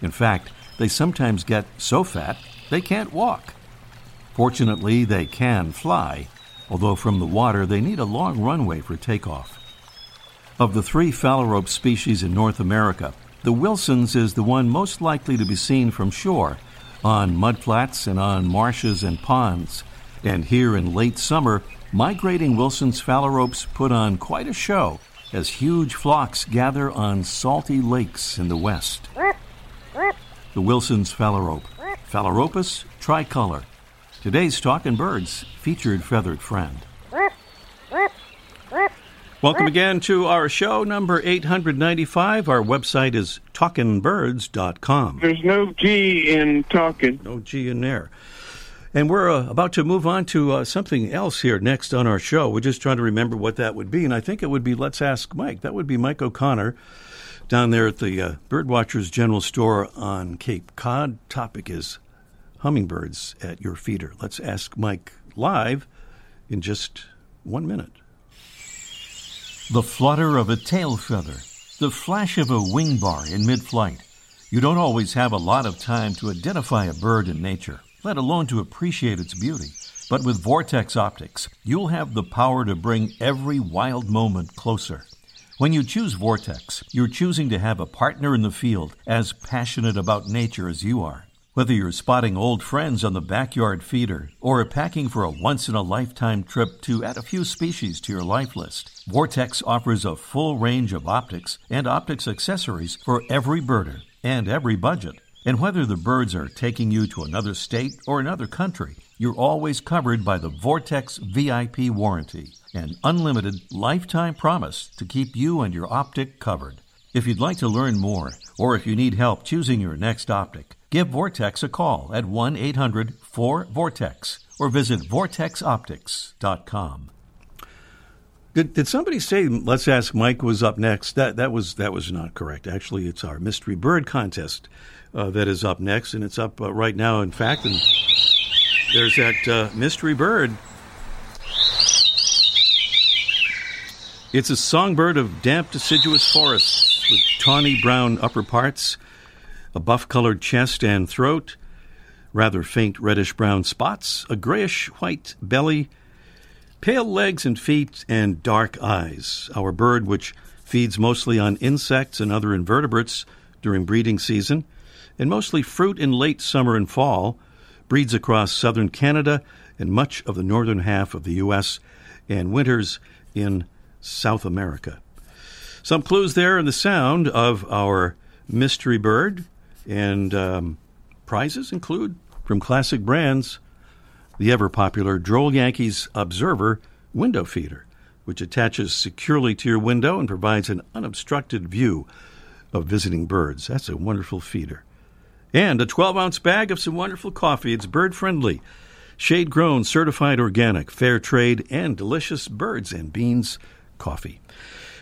In 0.00 0.10
fact, 0.10 0.50
they 0.78 0.88
sometimes 0.88 1.44
get 1.44 1.66
so 1.76 2.02
fat 2.02 2.38
they 2.70 2.80
can't 2.80 3.12
walk. 3.12 3.52
Fortunately, 4.36 5.06
they 5.06 5.24
can 5.24 5.72
fly, 5.72 6.28
although 6.68 6.94
from 6.94 7.20
the 7.20 7.24
water 7.24 7.64
they 7.64 7.80
need 7.80 7.98
a 7.98 8.04
long 8.04 8.38
runway 8.38 8.82
for 8.82 8.94
takeoff. 8.94 9.58
Of 10.58 10.74
the 10.74 10.82
three 10.82 11.10
phalarope 11.10 11.70
species 11.70 12.22
in 12.22 12.34
North 12.34 12.60
America, 12.60 13.14
the 13.44 13.52
Wilson's 13.54 14.14
is 14.14 14.34
the 14.34 14.42
one 14.42 14.68
most 14.68 15.00
likely 15.00 15.38
to 15.38 15.46
be 15.46 15.56
seen 15.56 15.90
from 15.90 16.10
shore, 16.10 16.58
on 17.02 17.34
mudflats 17.34 18.06
and 18.06 18.20
on 18.20 18.46
marshes 18.46 19.02
and 19.02 19.18
ponds. 19.22 19.84
And 20.22 20.44
here 20.44 20.76
in 20.76 20.92
late 20.92 21.16
summer, 21.16 21.62
migrating 21.90 22.58
Wilson's 22.58 23.00
phalaropes 23.00 23.66
put 23.72 23.90
on 23.90 24.18
quite 24.18 24.48
a 24.48 24.52
show 24.52 25.00
as 25.32 25.48
huge 25.48 25.94
flocks 25.94 26.44
gather 26.44 26.90
on 26.90 27.24
salty 27.24 27.80
lakes 27.80 28.38
in 28.38 28.48
the 28.48 28.56
west. 28.58 29.08
The 30.52 30.60
Wilson's 30.60 31.10
phalarope, 31.10 31.64
Phalaropus 32.12 32.84
tricolor. 33.00 33.62
Today's 34.22 34.60
Talking 34.60 34.96
Birds 34.96 35.44
featured 35.60 36.02
feathered 36.02 36.40
friend. 36.40 36.78
Welcome 39.42 39.66
again 39.66 40.00
to 40.00 40.26
our 40.26 40.48
show 40.48 40.82
number 40.82 41.20
895. 41.22 42.48
Our 42.48 42.62
website 42.62 43.14
is 43.14 43.40
talkingbirds.com. 43.52 45.18
There's 45.20 45.44
no 45.44 45.72
G 45.74 46.30
in 46.30 46.64
talking. 46.64 47.20
No 47.22 47.40
G 47.40 47.68
in 47.68 47.80
there. 47.82 48.10
And 48.94 49.10
we're 49.10 49.30
uh, 49.30 49.48
about 49.48 49.74
to 49.74 49.84
move 49.84 50.06
on 50.06 50.24
to 50.26 50.52
uh, 50.52 50.64
something 50.64 51.12
else 51.12 51.42
here 51.42 51.58
next 51.58 51.92
on 51.92 52.06
our 52.06 52.18
show. 52.18 52.48
We're 52.48 52.60
just 52.60 52.80
trying 52.80 52.96
to 52.96 53.02
remember 53.02 53.36
what 53.36 53.56
that 53.56 53.74
would 53.74 53.90
be. 53.90 54.04
And 54.06 54.14
I 54.14 54.20
think 54.20 54.42
it 54.42 54.46
would 54.46 54.64
be 54.64 54.74
Let's 54.74 55.02
Ask 55.02 55.34
Mike. 55.34 55.60
That 55.60 55.74
would 55.74 55.86
be 55.86 55.98
Mike 55.98 56.22
O'Connor 56.22 56.74
down 57.46 57.70
there 57.70 57.86
at 57.86 57.98
the 57.98 58.20
uh, 58.20 58.34
Birdwatchers 58.48 59.10
General 59.12 59.42
Store 59.42 59.88
on 59.94 60.38
Cape 60.38 60.72
Cod. 60.76 61.18
Topic 61.28 61.68
is 61.68 61.98
hummingbirds 62.66 63.36
at 63.40 63.60
your 63.60 63.76
feeder. 63.76 64.12
Let's 64.20 64.40
ask 64.40 64.76
Mike 64.76 65.12
live 65.36 65.86
in 66.50 66.60
just 66.60 67.04
one 67.44 67.64
minute. 67.64 67.92
The 69.70 69.84
flutter 69.84 70.36
of 70.36 70.50
a 70.50 70.56
tail 70.56 70.96
feather, 70.96 71.36
the 71.78 71.92
flash 71.92 72.38
of 72.38 72.50
a 72.50 72.60
wing 72.60 72.96
bar 72.96 73.24
in 73.24 73.46
mid 73.46 73.62
flight. 73.62 74.02
You 74.50 74.60
don't 74.60 74.78
always 74.78 75.12
have 75.12 75.30
a 75.30 75.36
lot 75.36 75.64
of 75.64 75.78
time 75.78 76.14
to 76.14 76.30
identify 76.30 76.86
a 76.86 76.94
bird 76.94 77.28
in 77.28 77.40
nature, 77.40 77.82
let 78.02 78.16
alone 78.16 78.48
to 78.48 78.58
appreciate 78.58 79.20
its 79.20 79.34
beauty. 79.34 79.70
But 80.10 80.24
with 80.24 80.42
Vortex 80.42 80.96
Optics, 80.96 81.48
you'll 81.62 81.88
have 81.88 82.14
the 82.14 82.24
power 82.24 82.64
to 82.64 82.74
bring 82.74 83.12
every 83.20 83.60
wild 83.60 84.10
moment 84.10 84.56
closer. 84.56 85.04
When 85.58 85.72
you 85.72 85.84
choose 85.84 86.14
Vortex, 86.14 86.82
you're 86.90 87.06
choosing 87.06 87.48
to 87.50 87.60
have 87.60 87.78
a 87.78 87.86
partner 87.86 88.34
in 88.34 88.42
the 88.42 88.50
field 88.50 88.96
as 89.06 89.32
passionate 89.32 89.96
about 89.96 90.26
nature 90.26 90.68
as 90.68 90.82
you 90.82 91.04
are. 91.04 91.25
Whether 91.56 91.72
you're 91.72 91.90
spotting 91.90 92.36
old 92.36 92.62
friends 92.62 93.02
on 93.02 93.14
the 93.14 93.22
backyard 93.22 93.82
feeder 93.82 94.28
or 94.42 94.62
packing 94.66 95.08
for 95.08 95.22
a 95.22 95.30
once 95.30 95.70
in 95.70 95.74
a 95.74 95.80
lifetime 95.80 96.42
trip 96.42 96.82
to 96.82 97.02
add 97.02 97.16
a 97.16 97.22
few 97.22 97.46
species 97.46 97.98
to 98.02 98.12
your 98.12 98.22
life 98.22 98.56
list, 98.56 98.90
Vortex 99.08 99.62
offers 99.66 100.04
a 100.04 100.16
full 100.16 100.58
range 100.58 100.92
of 100.92 101.08
optics 101.08 101.58
and 101.70 101.86
optics 101.86 102.28
accessories 102.28 102.96
for 102.96 103.22
every 103.30 103.62
birder 103.62 104.02
and 104.22 104.48
every 104.48 104.76
budget. 104.76 105.14
And 105.46 105.58
whether 105.58 105.86
the 105.86 105.96
birds 105.96 106.34
are 106.34 106.46
taking 106.46 106.90
you 106.90 107.06
to 107.06 107.22
another 107.22 107.54
state 107.54 107.94
or 108.06 108.20
another 108.20 108.46
country, 108.46 108.96
you're 109.16 109.34
always 109.34 109.80
covered 109.80 110.26
by 110.26 110.36
the 110.36 110.50
Vortex 110.50 111.16
VIP 111.16 111.88
warranty, 111.88 112.52
an 112.74 112.96
unlimited 113.02 113.54
lifetime 113.72 114.34
promise 114.34 114.90
to 114.98 115.06
keep 115.06 115.34
you 115.34 115.62
and 115.62 115.72
your 115.72 115.90
optic 115.90 116.38
covered. 116.38 116.82
If 117.14 117.26
you'd 117.26 117.40
like 117.40 117.56
to 117.60 117.66
learn 117.66 117.98
more, 117.98 118.32
or 118.58 118.76
if 118.76 118.86
you 118.86 118.94
need 118.94 119.14
help 119.14 119.42
choosing 119.42 119.80
your 119.80 119.96
next 119.96 120.30
optic, 120.30 120.75
give 120.90 121.08
Vortex 121.08 121.62
a 121.62 121.68
call 121.68 122.10
at 122.14 122.24
1 122.24 122.56
800 122.56 123.14
4 123.20 123.66
Vortex 123.70 124.44
or 124.58 124.68
visit 124.68 125.00
vortexoptics.com. 125.00 127.10
Did, 128.54 128.72
did 128.72 128.88
somebody 128.88 129.20
say 129.20 129.48
let's 129.48 129.86
ask 129.86 130.14
Mike 130.14 130.42
was 130.42 130.62
up 130.62 130.78
next? 130.78 131.12
That 131.12 131.36
that 131.36 131.52
was 131.52 131.74
that 131.74 131.92
was 131.92 132.10
not 132.10 132.32
correct. 132.32 132.66
Actually, 132.66 133.06
it's 133.06 133.22
our 133.22 133.38
mystery 133.38 133.74
bird 133.74 134.06
contest 134.06 134.70
uh, 135.14 135.28
that 135.30 135.46
is 135.46 135.62
up 135.62 135.78
next, 135.78 136.14
and 136.14 136.24
it's 136.24 136.38
up 136.38 136.58
uh, 136.60 136.72
right 136.72 136.96
now. 136.96 137.20
In 137.20 137.30
fact, 137.30 137.66
and 137.66 137.78
there's 138.94 139.14
that 139.16 139.46
uh, 139.46 139.68
mystery 139.76 140.14
bird. 140.14 140.56
It's 144.32 144.48
a 144.48 144.56
songbird 144.56 145.18
of 145.18 145.42
damp 145.42 145.70
deciduous 145.70 146.32
forests 146.32 147.04
with 147.10 147.20
tawny 147.40 147.78
brown 147.82 148.18
upper 148.20 148.42
parts 148.42 148.96
a 149.76 149.80
buff 149.80 150.08
colored 150.08 150.40
chest 150.40 150.82
and 150.82 151.06
throat, 151.06 151.56
rather 152.32 152.62
faint 152.62 152.98
reddish 152.98 153.34
brown 153.34 153.62
spots, 153.62 154.24
a 154.30 154.34
grayish 154.34 154.86
white 155.02 155.34
belly, 155.42 155.90
pale 156.80 157.04
legs 157.04 157.44
and 157.44 157.60
feet, 157.60 158.02
and 158.08 158.42
dark 158.42 158.82
eyes. 158.82 159.50
Our 159.54 159.72
bird, 159.72 160.06
which 160.06 160.34
feeds 160.64 160.98
mostly 160.98 161.38
on 161.38 161.56
insects 161.56 162.20
and 162.20 162.32
other 162.32 162.54
invertebrates 162.54 163.26
during 163.60 163.84
breeding 163.84 164.18
season, 164.18 164.64
and 165.18 165.28
mostly 165.28 165.60
fruit 165.60 165.98
in 165.98 166.10
late 166.10 166.40
summer 166.40 166.74
and 166.74 166.88
fall, 166.88 167.38
breeds 167.86 168.14
across 168.14 168.52
southern 168.52 168.88
Canada 168.88 169.42
and 169.78 169.90
much 169.92 170.24
of 170.24 170.36
the 170.36 170.42
northern 170.42 170.80
half 170.80 171.12
of 171.12 171.24
the 171.24 171.34
U.S., 171.34 171.80
and 172.30 172.50
winters 172.50 172.98
in 173.34 173.66
South 174.00 174.46
America. 174.46 175.00
Some 175.82 176.00
clues 176.00 176.32
there 176.32 176.58
in 176.58 176.64
the 176.64 176.72
sound 176.72 177.28
of 177.28 177.70
our 177.70 178.16
mystery 178.48 178.98
bird. 178.98 179.44
And 179.86 180.34
um, 180.34 180.78
prizes 181.26 181.72
include 181.72 182.16
from 182.44 182.60
classic 182.60 183.02
brands 183.02 183.58
the 184.38 184.52
ever 184.52 184.68
popular 184.68 185.18
Droll 185.18 185.54
Yankees 185.54 186.08
Observer 186.14 186.80
window 187.14 187.44
feeder, 187.44 187.86
which 188.24 188.40
attaches 188.40 188.94
securely 188.94 189.54
to 189.54 189.68
your 189.68 189.78
window 189.78 190.18
and 190.18 190.28
provides 190.28 190.68
an 190.68 190.82
unobstructed 190.94 191.68
view 191.68 192.06
of 192.72 192.84
visiting 192.84 193.26
birds. 193.26 193.68
That's 193.68 193.88
a 193.88 193.96
wonderful 193.96 194.40
feeder. 194.40 194.84
And 195.52 195.80
a 195.80 195.86
12 195.86 196.16
ounce 196.16 196.38
bag 196.38 196.70
of 196.70 196.80
some 196.80 196.94
wonderful 196.94 197.30
coffee. 197.30 197.72
It's 197.72 197.86
bird 197.86 198.14
friendly, 198.14 198.60
shade 199.16 199.48
grown, 199.48 199.84
certified 199.84 200.38
organic, 200.38 200.90
fair 200.90 201.18
trade, 201.18 201.66
and 201.70 201.96
delicious 201.96 202.48
birds 202.48 202.92
and 202.92 203.12
beans 203.12 203.58
coffee. 203.98 204.40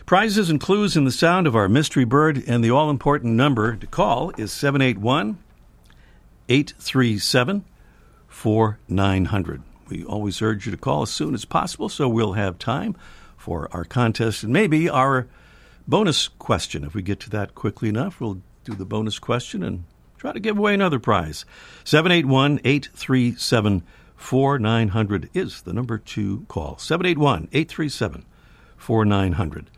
Prizes 0.05 0.51
and 0.51 0.61
clues 0.61 0.95
in 0.95 1.03
the 1.03 1.11
sound 1.11 1.47
of 1.47 1.55
our 1.55 1.67
mystery 1.67 2.03
bird, 2.03 2.43
and 2.45 2.63
the 2.63 2.69
all 2.69 2.91
important 2.91 3.33
number 3.33 3.75
to 3.75 3.87
call 3.87 4.31
is 4.37 4.51
781 4.51 5.39
837 6.47 7.65
4900. 8.27 9.63
We 9.89 10.03
always 10.03 10.43
urge 10.43 10.67
you 10.67 10.71
to 10.71 10.77
call 10.77 11.01
as 11.01 11.09
soon 11.09 11.33
as 11.33 11.43
possible 11.43 11.89
so 11.89 12.07
we'll 12.07 12.33
have 12.33 12.59
time 12.59 12.95
for 13.35 13.67
our 13.71 13.83
contest 13.83 14.43
and 14.43 14.53
maybe 14.53 14.87
our 14.87 15.25
bonus 15.87 16.27
question. 16.27 16.83
If 16.83 16.93
we 16.93 17.01
get 17.01 17.19
to 17.21 17.31
that 17.31 17.55
quickly 17.55 17.89
enough, 17.89 18.21
we'll 18.21 18.41
do 18.63 18.75
the 18.75 18.85
bonus 18.85 19.17
question 19.17 19.63
and 19.63 19.85
try 20.19 20.33
to 20.33 20.39
give 20.39 20.55
away 20.55 20.75
another 20.75 20.99
prize. 20.99 21.45
781 21.83 22.59
837 22.63 23.81
4900 24.15 25.29
is 25.33 25.63
the 25.63 25.73
number 25.73 25.97
to 25.97 26.45
call. 26.47 26.77
781 26.77 27.49
837 27.51 28.25
4900. 28.85 29.71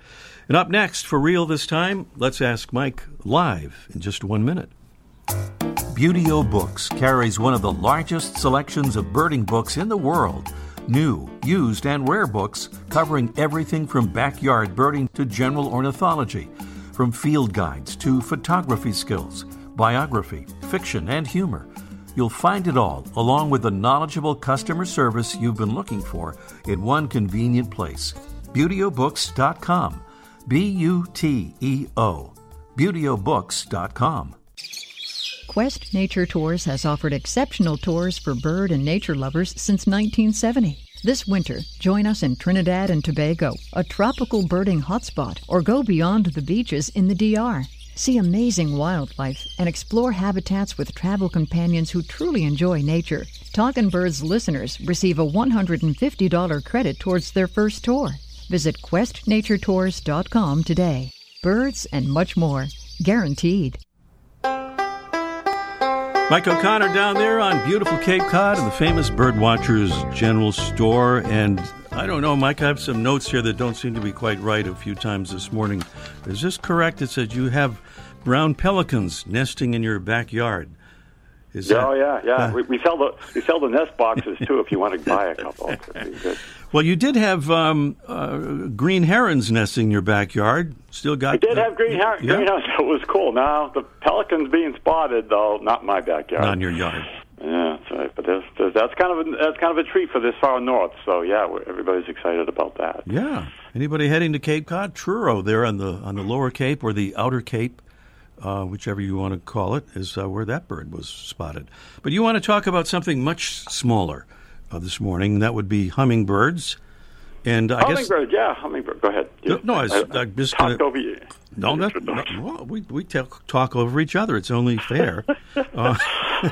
And 0.49 0.57
up 0.57 0.69
next, 0.69 1.07
for 1.07 1.17
real 1.17 1.45
this 1.45 1.65
time, 1.65 2.07
let's 2.17 2.41
ask 2.41 2.73
Mike 2.73 3.03
live 3.23 3.87
in 3.93 4.01
just 4.01 4.23
one 4.23 4.43
minute. 4.43 4.69
Buteo 5.95 6.49
Books 6.49 6.89
carries 6.89 7.39
one 7.39 7.53
of 7.53 7.61
the 7.61 7.71
largest 7.71 8.37
selections 8.37 8.97
of 8.97 9.13
birding 9.13 9.43
books 9.43 9.77
in 9.77 9.87
the 9.87 9.97
world. 9.97 10.53
New, 10.87 11.29
used, 11.45 11.85
and 11.85 12.07
rare 12.07 12.27
books 12.27 12.69
covering 12.89 13.33
everything 13.37 13.87
from 13.87 14.11
backyard 14.11 14.75
birding 14.75 15.07
to 15.13 15.25
general 15.25 15.67
ornithology, 15.67 16.49
from 16.91 17.11
field 17.11 17.53
guides 17.53 17.95
to 17.95 18.21
photography 18.21 18.91
skills, 18.91 19.45
biography, 19.75 20.45
fiction, 20.69 21.09
and 21.09 21.25
humor. 21.25 21.65
You'll 22.15 22.29
find 22.29 22.67
it 22.67 22.77
all, 22.77 23.05
along 23.15 23.51
with 23.51 23.61
the 23.61 23.71
knowledgeable 23.71 24.35
customer 24.35 24.85
service 24.85 25.35
you've 25.35 25.57
been 25.57 25.75
looking 25.75 26.01
for, 26.01 26.35
in 26.67 26.81
one 26.81 27.07
convenient 27.07 27.69
place. 27.69 28.13
ButeoBooks.com. 28.57 30.01
B 30.47 30.65
U 30.65 31.05
T 31.13 31.53
E 31.59 31.85
O. 31.95 32.33
ButeoBooks.com. 32.75 34.35
Quest 35.47 35.93
Nature 35.93 36.25
Tours 36.25 36.65
has 36.65 36.83
offered 36.83 37.13
exceptional 37.13 37.77
tours 37.77 38.17
for 38.17 38.33
bird 38.33 38.71
and 38.71 38.83
nature 38.83 39.13
lovers 39.13 39.51
since 39.61 39.85
1970. 39.85 40.75
This 41.03 41.27
winter, 41.27 41.59
join 41.77 42.07
us 42.07 42.23
in 42.23 42.35
Trinidad 42.35 42.89
and 42.89 43.05
Tobago, 43.05 43.53
a 43.73 43.83
tropical 43.83 44.47
birding 44.47 44.81
hotspot, 44.81 45.37
or 45.47 45.61
go 45.61 45.83
beyond 45.83 46.25
the 46.25 46.41
beaches 46.41 46.89
in 46.89 47.07
the 47.07 47.35
DR. 47.35 47.61
See 47.93 48.17
amazing 48.17 48.75
wildlife 48.75 49.45
and 49.59 49.69
explore 49.69 50.13
habitats 50.13 50.79
with 50.79 50.95
travel 50.95 51.29
companions 51.29 51.91
who 51.91 52.01
truly 52.01 52.43
enjoy 52.43 52.81
nature. 52.81 53.27
Talkin' 53.53 53.89
Birds 53.89 54.23
listeners 54.23 54.81
receive 54.81 55.19
a 55.19 55.25
$150 55.25 56.65
credit 56.65 56.99
towards 56.99 57.31
their 57.31 57.47
first 57.47 57.83
tour. 57.83 58.15
Visit 58.49 58.81
questnaturetours.com 58.81 60.63
today. 60.63 61.11
Birds 61.43 61.85
and 61.91 62.07
much 62.09 62.35
more. 62.37 62.65
Guaranteed. 63.03 63.77
Mike 66.29 66.45
O'Connor 66.45 66.93
down 66.93 67.15
there 67.15 67.39
on 67.39 67.63
beautiful 67.65 67.97
Cape 67.99 68.23
Cod 68.23 68.57
and 68.57 68.67
the 68.67 68.71
famous 68.71 69.09
Birdwatchers 69.09 70.13
General 70.13 70.51
Store. 70.51 71.19
And 71.25 71.61
I 71.91 72.05
don't 72.05 72.21
know, 72.21 72.35
Mike, 72.35 72.61
I 72.61 72.67
have 72.67 72.81
some 72.81 73.01
notes 73.01 73.31
here 73.31 73.41
that 73.43 73.55
don't 73.55 73.75
seem 73.75 73.95
to 73.95 74.01
be 74.01 74.11
quite 74.11 74.37
right 74.41 74.67
a 74.67 74.75
few 74.75 74.93
times 74.93 75.31
this 75.31 75.53
morning. 75.53 75.83
Is 76.25 76.41
this 76.41 76.57
correct? 76.57 77.01
It 77.01 77.09
says 77.11 77.33
you 77.33 77.47
have 77.49 77.79
brown 78.25 78.55
pelicans 78.55 79.25
nesting 79.25 79.73
in 79.73 79.83
your 79.83 79.99
backyard. 79.99 80.69
Is 81.53 81.71
oh 81.71 81.75
that- 81.97 82.25
yeah, 82.25 82.37
yeah. 82.37 82.45
Uh, 82.47 82.51
we, 82.53 82.61
we 82.63 82.79
sell 82.79 82.97
the 82.97 83.15
we 83.33 83.39
sell 83.41 83.61
the 83.61 83.69
nest 83.69 83.95
boxes 83.95 84.37
too. 84.45 84.59
If 84.59 84.69
you 84.69 84.79
want 84.79 84.99
to 85.01 85.09
buy 85.09 85.27
a 85.27 85.35
couple, 85.35 85.69
It'd 85.69 86.13
be 86.13 86.19
good. 86.19 86.37
Well, 86.71 86.83
you 86.83 86.95
did 86.95 87.15
have 87.15 87.49
um, 87.49 87.95
uh, 88.07 88.37
green 88.75 89.03
herons 89.03 89.51
nesting 89.51 89.87
in 89.87 89.91
your 89.91 90.01
backyard. 90.01 90.75
Still 90.91 91.15
got. 91.15 91.35
I 91.35 91.37
did 91.37 91.57
have 91.57 91.75
green 91.75 91.97
herons. 91.99 92.23
Yeah. 92.27 92.35
greenhouse. 92.35 92.63
It 92.79 92.85
was 92.85 93.01
cool. 93.07 93.31
Now 93.31 93.69
the 93.69 93.83
pelicans 94.01 94.51
being 94.51 94.75
spotted, 94.75 95.29
though, 95.29 95.59
not 95.61 95.81
in 95.81 95.87
my 95.87 96.01
backyard. 96.01 96.43
Not 96.43 96.53
in 96.53 96.61
your 96.61 96.71
yard. 96.71 97.05
Yeah, 97.39 97.77
that's 97.77 97.91
right. 97.91 98.15
But 98.15 98.25
there's, 98.25 98.43
there's, 98.57 98.73
that's 98.73 98.93
kind 98.95 99.11
of 99.11 99.27
a, 99.27 99.31
that's 99.31 99.57
kind 99.59 99.77
of 99.77 99.85
a 99.85 99.89
treat 99.89 100.09
for 100.09 100.19
this 100.19 100.33
far 100.41 100.59
north. 100.59 100.91
So 101.05 101.21
yeah, 101.21 101.45
we're, 101.47 101.63
everybody's 101.67 102.09
excited 102.09 102.49
about 102.49 102.77
that. 102.77 103.03
Yeah. 103.05 103.47
Anybody 103.75 104.07
heading 104.07 104.33
to 104.33 104.39
Cape 104.39 104.65
Cod? 104.65 104.95
Truro, 104.95 105.41
there 105.41 105.65
on 105.65 105.77
the 105.77 105.93
on 105.93 106.15
the 106.15 106.23
lower 106.23 106.49
Cape 106.49 106.83
or 106.83 106.93
the 106.93 107.15
outer 107.15 107.41
Cape, 107.41 107.81
uh, 108.41 108.63
whichever 108.63 108.99
you 108.99 109.15
want 109.15 109.35
to 109.35 109.39
call 109.39 109.75
it, 109.75 109.85
is 109.93 110.17
uh, 110.17 110.27
where 110.27 110.45
that 110.45 110.67
bird 110.67 110.91
was 110.91 111.07
spotted. 111.07 111.69
But 112.01 112.11
you 112.11 112.23
want 112.23 112.35
to 112.35 112.41
talk 112.41 112.65
about 112.65 112.87
something 112.87 113.23
much 113.23 113.59
smaller 113.69 114.25
uh, 114.71 114.79
this 114.79 114.99
morning. 114.99 115.39
That 115.39 115.53
would 115.53 115.69
be 115.69 115.89
hummingbirds. 115.89 116.77
And 117.45 117.71
I 117.71 117.79
guess 117.81 118.07
hummingbird, 118.09 118.31
yeah, 118.33 118.53
hummingbird. 118.55 119.01
Go 119.01 119.07
ahead. 119.09 119.29
No, 119.45 119.59
no, 119.63 119.73
I 119.75 119.83
was- 119.83 119.93
I'm 120.11 120.35
just 120.35 120.53
talked 120.53 120.79
gonna- 120.79 120.83
over 120.89 120.97
you. 120.97 121.17
no, 121.55 121.75
no, 121.75 121.89
no 122.01 122.23
well, 122.41 122.65
we 122.65 122.81
we 122.89 123.03
talk, 123.05 123.45
talk 123.47 123.75
over 123.75 123.99
each 124.01 124.15
other. 124.17 124.35
It's 124.35 124.51
only 124.51 124.77
fair. 124.77 125.23
uh, 125.55 125.95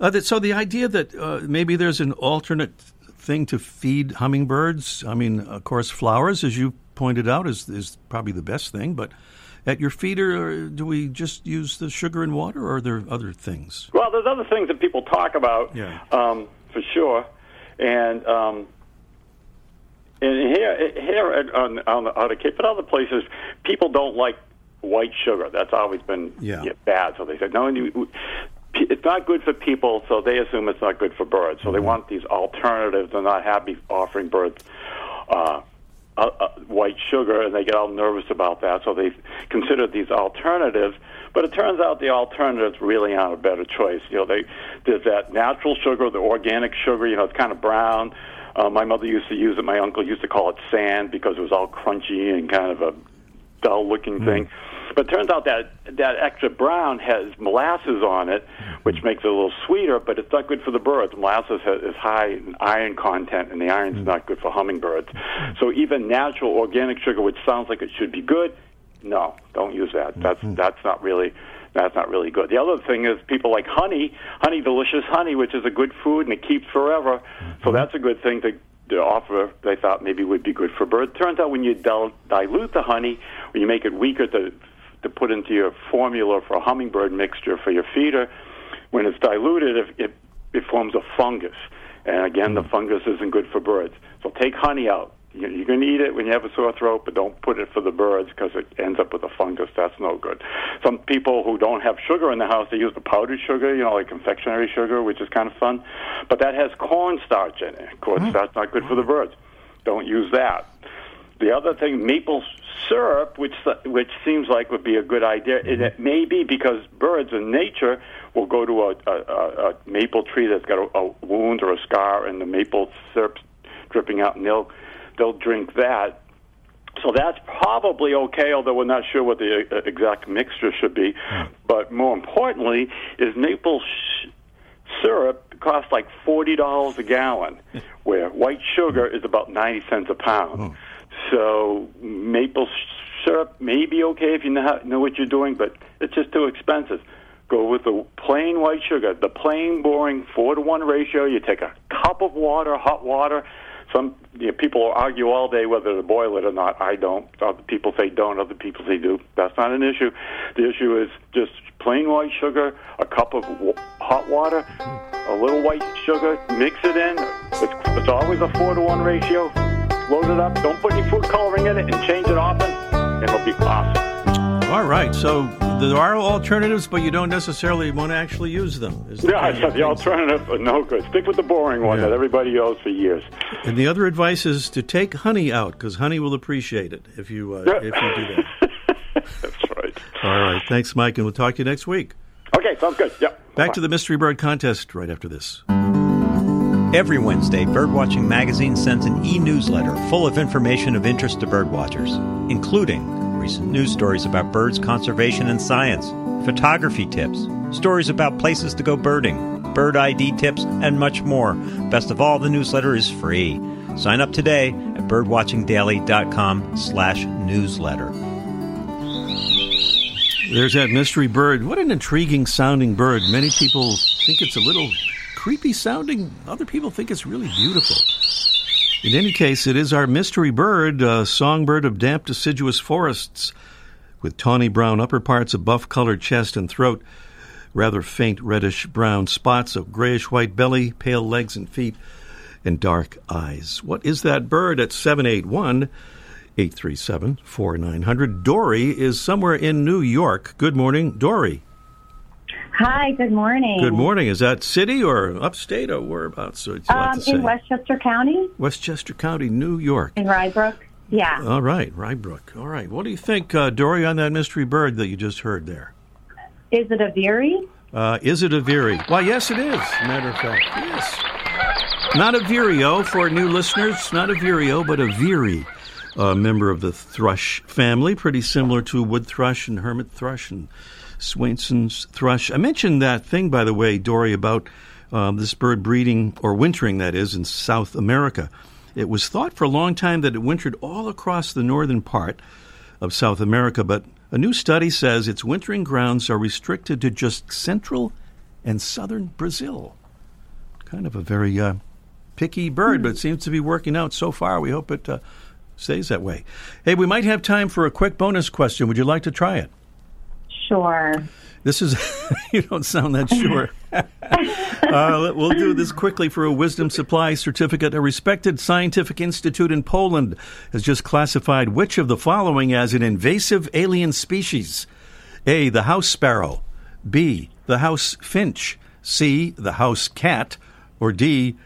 uh, 0.00 0.10
that- 0.10 0.24
so 0.24 0.38
the 0.38 0.52
idea 0.52 0.88
that 0.88 1.14
uh, 1.14 1.40
maybe 1.42 1.76
there's 1.76 2.00
an 2.00 2.12
alternate 2.12 2.74
thing 3.18 3.46
to 3.46 3.58
feed 3.58 4.12
hummingbirds. 4.12 5.04
I 5.04 5.14
mean, 5.14 5.40
of 5.40 5.64
course, 5.64 5.90
flowers, 5.90 6.44
as 6.44 6.56
you 6.56 6.74
pointed 6.94 7.28
out, 7.28 7.46
is 7.48 7.68
is 7.68 7.96
probably 8.08 8.32
the 8.32 8.42
best 8.42 8.70
thing. 8.72 8.94
But 8.94 9.10
at 9.66 9.80
your 9.80 9.90
feeder, 9.90 10.68
do 10.68 10.86
we 10.86 11.08
just 11.08 11.44
use 11.46 11.78
the 11.78 11.90
sugar 11.90 12.22
and 12.22 12.34
water, 12.34 12.64
or 12.66 12.76
are 12.76 12.80
there 12.80 13.02
other 13.10 13.32
things? 13.32 13.90
Well, 13.92 14.10
there's 14.12 14.26
other 14.26 14.44
things 14.44 14.68
that 14.68 14.78
people 14.80 15.02
talk 15.02 15.34
about, 15.34 15.74
Yeah. 15.74 15.98
um, 16.12 16.46
for 16.72 16.82
sure, 16.94 17.24
and 17.78 18.24
um, 18.26 18.66
and 20.20 20.56
here 20.56 20.92
here 21.00 21.50
on 21.54 21.78
on 21.86 22.04
the, 22.04 22.16
on 22.20 22.28
the 22.28 22.36
Cape, 22.36 22.56
but 22.56 22.66
other 22.66 22.82
places, 22.82 23.24
people 23.64 23.88
don't 23.90 24.16
like 24.16 24.36
white 24.80 25.12
sugar. 25.24 25.48
That's 25.52 25.72
always 25.72 26.02
been 26.02 26.32
Yeah. 26.40 26.64
bad. 26.84 27.14
So 27.16 27.24
they 27.24 27.38
said 27.38 27.52
no, 27.52 27.68
you, 27.68 28.08
it's 28.74 29.04
not 29.04 29.26
good 29.26 29.42
for 29.42 29.52
people. 29.52 30.02
So 30.08 30.20
they 30.20 30.38
assume 30.38 30.68
it's 30.68 30.80
not 30.80 30.98
good 30.98 31.14
for 31.14 31.24
birds. 31.24 31.60
So 31.62 31.72
they 31.72 31.80
want 31.80 32.08
these 32.08 32.24
alternatives. 32.24 33.12
They're 33.12 33.22
not 33.22 33.44
happy 33.44 33.76
offering 33.88 34.28
birds. 34.28 34.56
Uh, 35.28 35.60
uh, 36.18 36.30
uh, 36.40 36.48
white 36.66 36.96
sugar, 37.10 37.42
and 37.42 37.54
they 37.54 37.64
get 37.64 37.76
all 37.76 37.88
nervous 37.88 38.24
about 38.28 38.60
that. 38.62 38.82
So 38.84 38.92
they 38.92 39.10
consider 39.50 39.86
these 39.86 40.10
alternatives. 40.10 40.96
But 41.32 41.44
it 41.44 41.52
turns 41.52 41.78
out 41.78 42.00
the 42.00 42.08
alternatives 42.08 42.80
really 42.80 43.14
aren't 43.14 43.34
a 43.34 43.36
better 43.36 43.64
choice. 43.64 44.00
You 44.10 44.18
know, 44.18 44.26
they 44.26 44.44
there's 44.84 45.04
that 45.04 45.32
natural 45.32 45.76
sugar, 45.76 46.10
the 46.10 46.18
organic 46.18 46.72
sugar. 46.84 47.06
You 47.06 47.16
know, 47.16 47.24
it's 47.24 47.36
kind 47.36 47.52
of 47.52 47.60
brown. 47.60 48.12
Uh, 48.56 48.68
my 48.68 48.84
mother 48.84 49.06
used 49.06 49.28
to 49.28 49.36
use 49.36 49.56
it. 49.58 49.64
My 49.64 49.78
uncle 49.78 50.04
used 50.04 50.22
to 50.22 50.28
call 50.28 50.50
it 50.50 50.56
sand 50.72 51.12
because 51.12 51.36
it 51.38 51.40
was 51.40 51.52
all 51.52 51.68
crunchy 51.68 52.36
and 52.36 52.50
kind 52.50 52.72
of 52.72 52.82
a 52.82 52.92
dull-looking 53.62 54.24
thing. 54.24 54.48
But 54.98 55.08
it 55.08 55.14
turns 55.14 55.30
out 55.30 55.44
that 55.44 55.70
that 55.96 56.16
extra 56.20 56.50
brown 56.50 56.98
has 56.98 57.26
molasses 57.38 58.02
on 58.02 58.28
it, 58.28 58.44
which 58.82 59.04
makes 59.04 59.22
it 59.22 59.28
a 59.28 59.30
little 59.30 59.52
sweeter, 59.64 60.00
but 60.00 60.18
it's 60.18 60.32
not 60.32 60.48
good 60.48 60.60
for 60.62 60.72
the 60.72 60.80
birds. 60.80 61.12
Molasses 61.16 61.60
has, 61.64 61.82
is 61.82 61.94
high 61.94 62.30
in 62.30 62.56
iron 62.58 62.96
content, 62.96 63.52
and 63.52 63.60
the 63.60 63.70
iron's 63.70 64.04
not 64.04 64.26
good 64.26 64.40
for 64.40 64.50
hummingbirds. 64.50 65.06
So 65.60 65.70
even 65.70 66.08
natural 66.08 66.50
organic 66.50 66.98
sugar, 66.98 67.22
which 67.22 67.36
sounds 67.46 67.68
like 67.68 67.80
it 67.80 67.90
should 67.96 68.10
be 68.10 68.22
good, 68.22 68.52
no, 69.04 69.36
don't 69.54 69.72
use 69.72 69.92
that. 69.94 70.20
That's 70.20 70.40
mm-hmm. 70.40 70.56
that's 70.56 70.82
not 70.82 71.00
really 71.00 71.32
that's 71.74 71.94
not 71.94 72.08
really 72.08 72.32
good. 72.32 72.50
The 72.50 72.58
other 72.58 72.82
thing 72.82 73.06
is 73.06 73.20
people 73.28 73.52
like 73.52 73.68
honey, 73.68 74.12
honey 74.40 74.62
delicious 74.62 75.04
honey, 75.04 75.36
which 75.36 75.54
is 75.54 75.64
a 75.64 75.70
good 75.70 75.92
food 76.02 76.26
and 76.26 76.32
it 76.32 76.42
keeps 76.42 76.66
forever. 76.72 77.22
So 77.62 77.68
mm-hmm. 77.68 77.76
that's 77.76 77.94
a 77.94 78.00
good 78.00 78.20
thing 78.20 78.40
to, 78.40 78.50
to 78.88 78.96
offer. 78.96 79.52
They 79.62 79.76
thought 79.76 80.02
maybe 80.02 80.24
would 80.24 80.42
be 80.42 80.52
good 80.52 80.72
for 80.76 80.86
birds. 80.86 81.12
Turns 81.16 81.38
out 81.38 81.52
when 81.52 81.62
you 81.62 81.74
dil- 81.74 82.10
dilute 82.28 82.72
the 82.72 82.82
honey, 82.82 83.20
when 83.52 83.60
you 83.60 83.68
make 83.68 83.84
it 83.84 83.94
weaker 83.94 84.26
to 84.26 84.52
to 85.02 85.08
put 85.08 85.30
into 85.30 85.54
your 85.54 85.72
formula 85.90 86.40
for 86.46 86.56
a 86.56 86.60
hummingbird 86.60 87.12
mixture 87.12 87.56
for 87.62 87.70
your 87.70 87.84
feeder, 87.94 88.30
when 88.90 89.06
it's 89.06 89.18
diluted, 89.20 89.76
it, 89.76 89.94
it, 89.98 90.14
it 90.52 90.64
forms 90.70 90.94
a 90.94 91.00
fungus. 91.16 91.56
And 92.04 92.24
again, 92.24 92.54
the 92.54 92.62
hmm. 92.62 92.70
fungus 92.70 93.02
isn't 93.06 93.30
good 93.30 93.46
for 93.52 93.60
birds. 93.60 93.94
So 94.22 94.30
take 94.30 94.54
honey 94.54 94.88
out. 94.88 95.14
You- 95.32 95.48
You 95.48 95.64
can 95.66 95.82
eat 95.82 96.00
it 96.00 96.14
when 96.14 96.26
you 96.26 96.32
have 96.32 96.44
a 96.44 96.52
sore 96.54 96.72
throat, 96.72 97.02
but 97.04 97.14
don't 97.14 97.40
put 97.42 97.58
it 97.58 97.68
for 97.72 97.82
the 97.82 97.90
birds 97.90 98.30
because 98.30 98.50
it 98.54 98.66
ends 98.78 98.98
up 98.98 99.12
with 99.12 99.22
a 99.24 99.28
fungus. 99.36 99.68
That's 99.76 99.98
no 100.00 100.16
good. 100.16 100.42
Some 100.82 100.98
people 100.98 101.44
who 101.44 101.58
don't 101.58 101.82
have 101.82 101.96
sugar 102.06 102.32
in 102.32 102.38
the 102.38 102.46
house, 102.46 102.66
they 102.70 102.78
use 102.78 102.94
the 102.94 103.02
powdered 103.02 103.40
sugar, 103.46 103.74
you 103.74 103.84
know, 103.84 103.94
like 103.94 104.08
confectionery 104.08 104.70
sugar, 104.74 105.02
which 105.02 105.20
is 105.20 105.28
kind 105.28 105.48
of 105.50 105.56
fun. 105.58 105.84
But 106.30 106.38
that 106.40 106.54
has 106.54 106.70
cornstarch 106.78 107.60
in 107.60 107.74
it. 107.74 108.00
Cornstarch 108.00 108.54
not 108.56 108.72
good 108.72 108.84
for 108.88 108.94
the 108.94 109.02
birds. 109.02 109.34
Don't 109.84 110.06
use 110.06 110.32
that. 110.32 110.66
The 111.40 111.52
other 111.52 111.74
thing, 111.74 112.04
maple 112.04 112.42
syrup, 112.88 113.38
which 113.38 113.54
which 113.84 114.10
seems 114.24 114.48
like 114.48 114.70
would 114.70 114.84
be 114.84 114.96
a 114.96 115.02
good 115.02 115.24
idea. 115.24 115.60
And 115.60 115.82
it 115.82 115.98
may 115.98 116.24
be 116.24 116.44
because 116.44 116.84
birds 116.98 117.30
in 117.32 117.50
nature 117.50 118.02
will 118.34 118.46
go 118.46 118.64
to 118.64 118.82
a, 118.82 118.94
a, 119.06 119.70
a, 119.70 119.76
maple 119.86 120.22
tree 120.22 120.46
that's 120.46 120.64
got 120.64 120.78
a, 120.78 120.98
a 120.98 121.26
wound 121.26 121.62
or 121.62 121.72
a 121.72 121.78
scar, 121.82 122.26
and 122.26 122.40
the 122.40 122.46
maple 122.46 122.90
syrup's 123.14 123.40
dripping 123.90 124.20
out, 124.20 124.36
and 124.36 124.44
they'll 124.44 124.70
they'll 125.16 125.32
drink 125.32 125.74
that. 125.74 126.22
So 127.02 127.12
that's 127.14 127.38
probably 127.46 128.14
okay, 128.14 128.52
although 128.52 128.74
we're 128.74 128.84
not 128.84 129.04
sure 129.12 129.22
what 129.22 129.38
the 129.38 129.66
uh, 129.70 129.76
uh 129.76 129.80
exact 129.84 130.28
mixture 130.28 130.72
should 130.72 130.94
be. 130.94 131.14
Hmm. 131.28 131.52
But 131.66 131.92
more 131.92 132.16
importantly, 132.16 132.88
is 133.18 133.36
maple 133.36 133.80
sh- 133.80 134.28
syrup 135.02 135.60
costs 135.60 135.92
like 135.92 136.06
forty 136.24 136.56
dollars 136.56 136.98
a 136.98 137.02
gallon, 137.02 137.60
where 138.04 138.28
white 138.30 138.60
sugar 138.74 139.06
is 139.06 139.24
about 139.24 139.50
ninety 139.50 139.84
cents 139.88 140.08
a 140.10 140.14
pound. 140.14 140.72
Hmm. 140.72 140.76
So 141.30 141.88
maple 142.00 142.68
syrup 143.24 143.60
may 143.60 143.86
be 143.86 144.02
okay 144.04 144.34
if 144.34 144.44
you 144.44 144.50
know, 144.50 144.80
know 144.84 145.00
what 145.00 145.16
you're 145.16 145.26
doing, 145.26 145.54
but 145.54 145.76
it's 146.00 146.14
just 146.14 146.32
too 146.32 146.44
expensive. 146.46 147.00
Go 147.48 147.66
with 147.66 147.84
the 147.84 148.04
plain 148.16 148.60
white 148.60 148.80
sugar, 148.86 149.14
the 149.14 149.28
plain, 149.28 149.82
boring 149.82 150.26
four 150.34 150.54
to 150.54 150.60
one 150.60 150.82
ratio. 150.82 151.24
You 151.24 151.40
take 151.40 151.62
a 151.62 151.72
cup 151.90 152.20
of 152.20 152.34
water, 152.34 152.76
hot 152.76 153.04
water. 153.04 153.44
Some 153.94 154.16
you 154.38 154.48
know, 154.48 154.52
people 154.52 154.92
argue 154.94 155.28
all 155.28 155.48
day 155.48 155.64
whether 155.64 155.96
to 155.96 156.02
boil 156.02 156.36
it 156.36 156.44
or 156.44 156.52
not. 156.52 156.80
I 156.80 156.94
don't. 156.96 157.26
Other 157.40 157.62
people 157.62 157.94
say 157.98 158.10
don't. 158.10 158.38
Other 158.38 158.54
people 158.54 158.84
say 158.86 158.98
do. 158.98 159.18
That's 159.34 159.56
not 159.56 159.72
an 159.72 159.82
issue. 159.82 160.10
The 160.56 160.68
issue 160.68 161.00
is 161.00 161.08
just 161.32 161.52
plain 161.78 162.10
white 162.10 162.32
sugar, 162.38 162.76
a 162.98 163.06
cup 163.06 163.32
of 163.32 163.44
w- 163.44 163.72
hot 163.98 164.28
water, 164.28 164.66
a 165.28 165.34
little 165.34 165.62
white 165.62 165.82
sugar. 166.04 166.38
Mix 166.58 166.76
it 166.84 166.96
in. 166.98 167.16
It's, 167.52 167.72
it's 167.98 168.08
always 168.08 168.40
a 168.40 168.48
four 168.58 168.74
to 168.74 168.80
one 168.82 169.00
ratio. 169.00 169.67
Load 170.10 170.24
it 170.24 170.40
up. 170.40 170.54
Don't 170.62 170.80
put 170.80 170.92
any 170.92 171.08
food 171.10 171.24
coloring 171.24 171.66
in 171.66 171.76
it, 171.78 171.92
and 171.94 172.06
change 172.06 172.26
it 172.28 172.38
often. 172.38 172.70
and 172.70 173.22
It'll 173.24 173.44
be 173.44 173.52
awesome. 173.64 174.04
All 174.72 174.84
right, 174.84 175.14
so 175.14 175.46
there 175.80 175.96
are 175.96 176.14
alternatives, 176.16 176.86
but 176.86 177.00
you 177.02 177.10
don't 177.10 177.30
necessarily 177.30 177.90
want 177.90 178.10
to 178.12 178.16
actually 178.16 178.50
use 178.50 178.78
them. 178.78 179.06
is 179.10 179.20
the 179.20 179.28
Yeah, 179.30 179.58
so 179.60 179.70
the 179.70 179.82
alternative, 179.82 180.48
are 180.50 180.58
no 180.58 180.84
good. 180.84 181.04
Stick 181.08 181.26
with 181.26 181.36
the 181.36 181.42
boring 181.42 181.82
one 181.82 181.98
Yeah. 181.98 182.06
that 182.06 182.12
everybody 182.12 182.52
knows 182.52 182.76
for 182.82 182.90
years. 182.90 183.22
And 183.64 183.76
the 183.78 183.86
other 183.86 184.04
advice 184.06 184.44
is 184.44 184.68
to 184.70 184.82
take 184.82 185.14
honey 185.14 185.50
out 185.52 185.72
because 185.72 185.94
honey 185.96 186.18
will 186.18 186.34
appreciate 186.34 186.92
it 186.92 187.06
if 187.16 187.30
you 187.30 187.54
uh, 187.54 187.60
if 187.82 187.94
you 187.94 188.14
do 188.14 188.34
that. 188.36 188.70
That's 189.42 189.70
right. 189.76 189.98
All 190.22 190.30
right, 190.40 190.62
thanks, 190.68 190.94
Mike, 190.94 191.16
and 191.16 191.24
we'll 191.24 191.32
talk 191.32 191.54
to 191.54 191.58
you 191.60 191.64
next 191.64 191.86
week. 191.86 192.12
Okay, 192.56 192.76
sounds 192.78 192.96
good. 192.98 193.10
Yeah. 193.20 193.28
Back 193.54 193.72
to 193.72 193.80
the 193.80 193.88
mystery 193.88 194.16
bird 194.18 194.36
contest 194.36 194.94
right 194.94 195.08
after 195.10 195.28
this. 195.28 195.62
Every 196.94 197.18
Wednesday, 197.18 197.66
Birdwatching 197.66 198.26
Magazine 198.26 198.74
sends 198.74 199.04
an 199.04 199.22
e 199.22 199.38
newsletter 199.38 199.94
full 200.08 200.26
of 200.26 200.38
information 200.38 200.96
of 200.96 201.04
interest 201.04 201.40
to 201.40 201.46
birdwatchers, 201.46 202.16
including 202.50 203.38
recent 203.38 203.70
news 203.70 203.92
stories 203.92 204.24
about 204.24 204.52
birds 204.52 204.78
conservation 204.78 205.48
and 205.48 205.60
science, 205.60 206.08
photography 206.46 207.04
tips, 207.04 207.46
stories 207.72 208.08
about 208.08 208.38
places 208.38 208.72
to 208.72 208.82
go 208.82 208.96
birding, 208.96 209.60
bird 209.74 209.98
ID 209.98 210.32
tips, 210.38 210.64
and 210.64 210.98
much 210.98 211.20
more. 211.20 211.52
Best 211.90 212.10
of 212.10 212.22
all, 212.22 212.38
the 212.38 212.48
newsletter 212.48 212.96
is 212.96 213.10
free. 213.10 213.60
Sign 213.98 214.22
up 214.22 214.32
today 214.32 214.68
at 214.68 215.08
birdwatchingdaily.com 215.08 216.74
slash 216.78 217.26
newsletter. 217.26 218.10
There's 220.54 220.72
that 220.72 220.88
mystery 220.88 221.26
bird. 221.26 221.66
What 221.66 221.78
an 221.78 221.90
intriguing 221.90 222.46
sounding 222.46 222.94
bird. 222.94 223.20
Many 223.30 223.50
people 223.50 223.94
think 224.24 224.40
it's 224.40 224.56
a 224.56 224.60
little 224.60 224.90
creepy 225.48 225.72
sounding. 225.72 226.30
Other 226.46 226.66
people 226.66 226.90
think 226.90 227.10
it's 227.10 227.24
really 227.24 227.48
beautiful. 227.56 227.96
In 229.02 229.14
any 229.14 229.32
case, 229.32 229.66
it 229.66 229.76
is 229.76 229.94
our 229.94 230.06
mystery 230.06 230.50
bird, 230.50 231.00
a 231.00 231.24
songbird 231.24 231.86
of 231.86 231.98
damp 231.98 232.26
deciduous 232.26 232.78
forests, 232.78 233.54
with 234.20 234.36
tawny 234.36 234.68
brown 234.68 235.00
upper 235.00 235.20
parts, 235.20 235.54
a 235.54 235.58
buff 235.58 235.88
colored 235.88 236.20
chest 236.20 236.58
and 236.58 236.68
throat, 236.68 237.02
rather 237.72 238.02
faint 238.02 238.42
reddish 238.42 238.84
brown 238.88 239.26
spots, 239.26 239.74
a 239.74 239.80
grayish 239.80 240.30
white 240.30 240.54
belly, 240.54 240.92
pale 240.92 241.26
legs 241.26 241.56
and 241.56 241.66
feet, 241.66 241.96
and 242.62 242.78
dark 242.78 243.16
eyes. 243.30 243.82
What 243.82 244.04
is 244.04 244.20
that 244.20 244.50
bird 244.50 244.78
at 244.78 244.92
781 244.92 245.84
837 246.58 247.38
4900? 247.42 248.44
Dory 248.44 248.90
is 248.90 249.18
somewhere 249.18 249.54
in 249.54 249.82
New 249.82 250.02
York. 250.02 250.56
Good 250.58 250.76
morning, 250.76 251.12
Dory. 251.12 251.62
Hi, 252.78 253.10
good 253.12 253.32
morning. 253.32 253.78
Good 253.80 253.92
morning. 253.94 254.28
Is 254.28 254.38
that 254.38 254.62
city 254.62 255.02
or 255.02 255.36
upstate 255.42 255.90
or 255.90 256.00
whereabouts? 256.00 256.60
So 256.60 256.74
it's 256.74 256.88
Um, 256.88 257.20
in 257.26 257.42
Westchester 257.42 257.98
County, 257.98 258.48
Westchester 258.56 259.14
County, 259.14 259.48
New 259.48 259.78
York. 259.78 260.12
in 260.16 260.26
Rye 260.28 260.50
Brook. 260.50 260.86
Yeah. 261.10 261.42
All 261.44 261.62
right, 261.62 261.92
Rye 261.96 262.14
Brook. 262.14 262.52
All 262.56 262.68
right. 262.68 262.88
What 262.88 263.02
do 263.04 263.10
you 263.10 263.16
think, 263.16 263.52
uh, 263.54 263.70
Dory, 263.70 264.04
on 264.06 264.16
that 264.16 264.30
mystery 264.30 264.64
bird 264.64 264.96
that 264.96 265.08
you 265.08 265.16
just 265.16 265.40
heard 265.40 265.66
there? 265.66 265.92
Is 266.70 266.88
it 266.90 267.00
a 267.00 267.10
veery? 267.10 267.58
Uh, 267.92 268.18
is 268.22 268.42
it 268.42 268.52
a 268.52 268.60
Veery? 268.60 268.98
Why, 269.08 269.20
yes, 269.20 269.50
it 269.50 269.58
is. 269.58 269.80
Matter 270.06 270.28
of 270.28 270.36
fact, 270.36 270.62
yes. 270.76 271.16
Not 272.14 272.34
a 272.34 272.40
Vireo 272.40 273.02
for 273.02 273.30
new 273.30 273.48
listeners. 273.48 274.12
Not 274.12 274.28
a 274.30 274.34
Vireo, 274.34 274.86
but 274.86 275.00
a 275.00 275.06
Veery, 275.06 275.66
a 276.16 276.34
member 276.34 276.68
of 276.70 276.82
the 276.82 276.92
thrush 276.92 277.62
family, 277.66 278.14
pretty 278.14 278.42
similar 278.42 278.82
to 278.82 279.02
wood 279.02 279.26
thrush 279.26 279.68
and 279.68 279.80
hermit 279.80 280.10
thrush 280.12 280.50
and 280.50 280.68
Swainson's 281.18 282.06
thrush. 282.12 282.50
I 282.50 282.56
mentioned 282.56 283.02
that 283.02 283.26
thing, 283.26 283.50
by 283.50 283.64
the 283.64 283.74
way, 283.74 283.98
Dory, 283.98 284.32
about 284.32 284.68
um, 285.12 285.36
this 285.36 285.54
bird 285.54 285.82
breeding 285.82 286.36
or 286.42 286.54
wintering, 286.54 286.98
that 286.98 287.14
is, 287.14 287.34
in 287.34 287.44
South 287.44 287.94
America. 287.94 288.50
It 288.94 289.08
was 289.08 289.28
thought 289.28 289.52
for 289.52 289.64
a 289.64 289.68
long 289.68 289.94
time 289.94 290.22
that 290.22 290.34
it 290.34 290.40
wintered 290.40 290.76
all 290.80 291.08
across 291.08 291.52
the 291.52 291.62
northern 291.62 292.02
part 292.02 292.40
of 293.00 293.12
South 293.12 293.40
America, 293.40 293.84
but 293.84 294.04
a 294.30 294.38
new 294.38 294.52
study 294.52 294.90
says 294.90 295.28
its 295.28 295.44
wintering 295.44 295.84
grounds 295.84 296.28
are 296.28 296.38
restricted 296.38 297.00
to 297.00 297.10
just 297.10 297.52
central 297.52 298.12
and 298.64 298.82
southern 298.82 299.26
Brazil. 299.36 299.94
Kind 300.84 301.06
of 301.06 301.14
a 301.14 301.20
very 301.20 301.58
uh, 301.60 301.74
picky 302.36 302.68
bird, 302.68 303.02
but 303.02 303.10
it 303.10 303.18
seems 303.18 303.44
to 303.44 303.50
be 303.50 303.60
working 303.60 303.96
out 303.96 304.12
so 304.12 304.32
far. 304.32 304.60
We 304.60 304.70
hope 304.70 304.90
it 304.90 305.08
uh, 305.08 305.20
stays 305.76 306.08
that 306.08 306.22
way. 306.22 306.44
Hey, 306.84 306.94
we 306.94 307.06
might 307.06 307.24
have 307.24 307.40
time 307.40 307.68
for 307.68 307.86
a 307.86 307.90
quick 307.90 308.18
bonus 308.18 308.50
question. 308.50 308.88
Would 308.88 308.98
you 308.98 309.04
like 309.04 309.22
to 309.22 309.30
try 309.30 309.58
it? 309.58 309.70
Sure. 310.68 311.14
This 311.64 311.82
is, 311.82 311.96
you 312.52 312.62
don't 312.62 312.84
sound 312.84 313.14
that 313.14 313.28
sure. 313.30 313.70
uh, 313.92 315.32
we'll 315.34 315.50
do 315.50 315.74
this 315.74 315.92
quickly 315.92 316.28
for 316.28 316.44
a 316.44 316.52
wisdom 316.52 316.90
supply 316.90 317.34
certificate. 317.34 317.94
A 317.94 318.00
respected 318.00 318.60
scientific 318.60 319.20
institute 319.20 319.72
in 319.72 319.82
Poland 319.82 320.36
has 320.72 320.82
just 320.82 321.04
classified 321.04 321.70
which 321.70 321.98
of 321.98 322.08
the 322.08 322.16
following 322.16 322.72
as 322.72 322.94
an 322.94 323.02
invasive 323.02 323.68
alien 323.74 324.12
species 324.12 324.86
A. 325.46 325.68
The 325.70 325.82
house 325.84 326.06
sparrow, 326.06 326.62
B. 327.08 327.50
The 327.66 327.78
house 327.78 328.16
finch, 328.22 328.78
C. 329.02 329.50
The 329.50 329.72
house 329.72 330.06
cat, 330.06 330.58
or 331.00 331.12
D. 331.12 331.56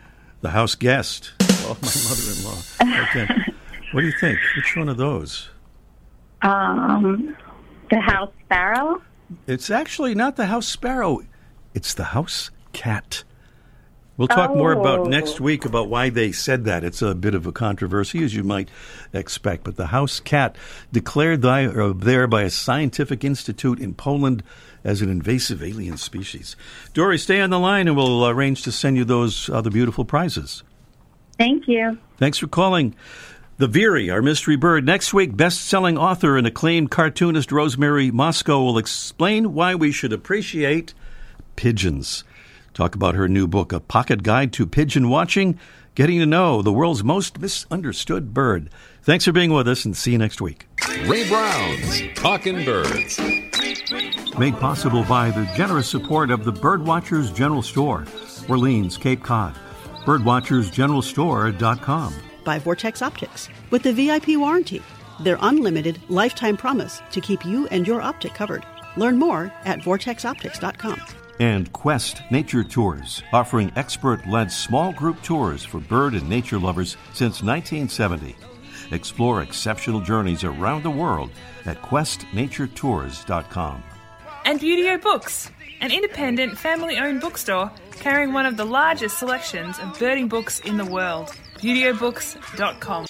The 0.40 0.50
house 0.50 0.74
guest. 0.74 1.32
Oh, 1.40 1.76
my 1.80 1.88
mother 2.08 2.32
in 2.32 2.44
law. 2.44 3.02
Okay. 3.04 3.52
What 3.92 4.00
do 4.00 4.06
you 4.06 4.14
think? 4.18 4.38
Which 4.56 4.76
one 4.76 4.88
of 4.88 4.96
those? 4.96 5.50
Um, 6.42 7.36
the 7.92 8.00
house 8.00 8.30
sparrow. 8.46 9.02
It's 9.46 9.68
actually 9.70 10.14
not 10.14 10.36
the 10.36 10.46
house 10.46 10.66
sparrow. 10.66 11.20
It's 11.74 11.92
the 11.92 12.04
house 12.04 12.50
cat. 12.72 13.22
We'll 14.16 14.28
talk 14.28 14.54
more 14.54 14.72
about 14.72 15.00
Oh. 15.00 15.04
next 15.04 15.40
week 15.40 15.64
about 15.66 15.88
why 15.88 16.08
they 16.08 16.32
said 16.32 16.64
that. 16.64 16.84
It's 16.84 17.02
a 17.02 17.14
bit 17.14 17.34
of 17.34 17.46
a 17.46 17.52
controversy, 17.52 18.22
as 18.24 18.34
you 18.34 18.44
might 18.44 18.70
expect. 19.12 19.64
But 19.64 19.76
the 19.76 19.86
house 19.88 20.20
cat 20.20 20.56
declared 20.90 21.42
thy, 21.42 21.66
uh, 21.66 21.92
there 21.94 22.26
by 22.26 22.42
a 22.42 22.50
scientific 22.50 23.24
institute 23.24 23.78
in 23.78 23.92
Poland 23.94 24.42
as 24.84 25.02
an 25.02 25.10
invasive 25.10 25.62
alien 25.62 25.96
species. 25.98 26.56
Dory, 26.94 27.18
stay 27.18 27.40
on 27.40 27.50
the 27.50 27.58
line, 27.58 27.88
and 27.88 27.96
we'll 27.96 28.26
arrange 28.26 28.62
to 28.62 28.72
send 28.72 28.96
you 28.96 29.04
those 29.04 29.50
other 29.50 29.70
beautiful 29.70 30.04
prizes. 30.04 30.62
Thank 31.38 31.66
you. 31.68 31.98
Thanks 32.18 32.38
for 32.38 32.46
calling. 32.46 32.94
The 33.62 33.68
Veery, 33.68 34.10
our 34.10 34.22
mystery 34.22 34.56
bird. 34.56 34.84
Next 34.84 35.14
week, 35.14 35.36
best 35.36 35.66
selling 35.66 35.96
author 35.96 36.36
and 36.36 36.48
acclaimed 36.48 36.90
cartoonist 36.90 37.52
Rosemary 37.52 38.10
Mosco 38.10 38.60
will 38.60 38.76
explain 38.76 39.54
why 39.54 39.76
we 39.76 39.92
should 39.92 40.12
appreciate 40.12 40.94
pigeons. 41.54 42.24
Talk 42.74 42.96
about 42.96 43.14
her 43.14 43.28
new 43.28 43.46
book, 43.46 43.72
A 43.72 43.78
Pocket 43.78 44.24
Guide 44.24 44.52
to 44.54 44.66
Pigeon 44.66 45.08
Watching, 45.08 45.60
getting 45.94 46.18
to 46.18 46.26
know 46.26 46.60
the 46.60 46.72
world's 46.72 47.04
most 47.04 47.38
misunderstood 47.38 48.34
bird. 48.34 48.68
Thanks 49.04 49.26
for 49.26 49.32
being 49.32 49.52
with 49.52 49.68
us 49.68 49.84
and 49.84 49.96
see 49.96 50.10
you 50.10 50.18
next 50.18 50.40
week. 50.40 50.66
Ray 51.06 51.28
Brown's 51.28 52.02
Talking 52.16 52.64
Birds. 52.64 53.20
Made 54.40 54.56
possible 54.56 55.04
by 55.04 55.30
the 55.30 55.48
generous 55.54 55.88
support 55.88 56.32
of 56.32 56.44
the 56.44 56.52
Birdwatchers 56.52 57.32
General 57.32 57.62
Store, 57.62 58.06
Orleans, 58.48 58.96
Cape 58.96 59.22
Cod. 59.22 59.54
Birdwatchersgeneralstore.com. 60.04 62.31
by 62.44 62.58
Vortex 62.58 63.02
Optics 63.02 63.48
with 63.70 63.82
the 63.82 63.92
VIP 63.92 64.36
warranty, 64.36 64.82
their 65.20 65.38
unlimited 65.40 65.98
lifetime 66.08 66.56
promise 66.56 67.00
to 67.12 67.20
keep 67.20 67.44
you 67.44 67.66
and 67.68 67.86
your 67.86 68.02
optic 68.02 68.34
covered. 68.34 68.64
Learn 68.96 69.18
more 69.18 69.52
at 69.64 69.80
vortexoptics.com. 69.80 71.00
and 71.40 71.72
Quest 71.72 72.22
Nature 72.30 72.62
Tours, 72.62 73.22
offering 73.32 73.72
expert 73.76 74.26
led 74.28 74.52
small 74.52 74.92
group 74.92 75.20
tours 75.22 75.64
for 75.64 75.80
bird 75.80 76.14
and 76.14 76.28
nature 76.28 76.58
lovers 76.58 76.96
since 77.14 77.42
1970. 77.42 78.36
Explore 78.90 79.42
exceptional 79.42 80.00
journeys 80.00 80.44
around 80.44 80.82
the 80.82 80.90
world 80.90 81.30
at 81.64 81.80
questnaturetours.com. 81.82 83.82
And 84.44 84.60
Buteo 84.60 85.00
Books, 85.00 85.50
an 85.80 85.90
independent 85.90 86.58
family 86.58 86.98
owned 86.98 87.20
bookstore 87.20 87.70
carrying 87.92 88.32
one 88.32 88.46
of 88.46 88.56
the 88.56 88.66
largest 88.66 89.18
selections 89.18 89.78
of 89.78 89.98
birding 89.98 90.28
books 90.28 90.60
in 90.60 90.76
the 90.76 90.84
world. 90.84 91.34
ButeoBooks.com. 91.62 93.06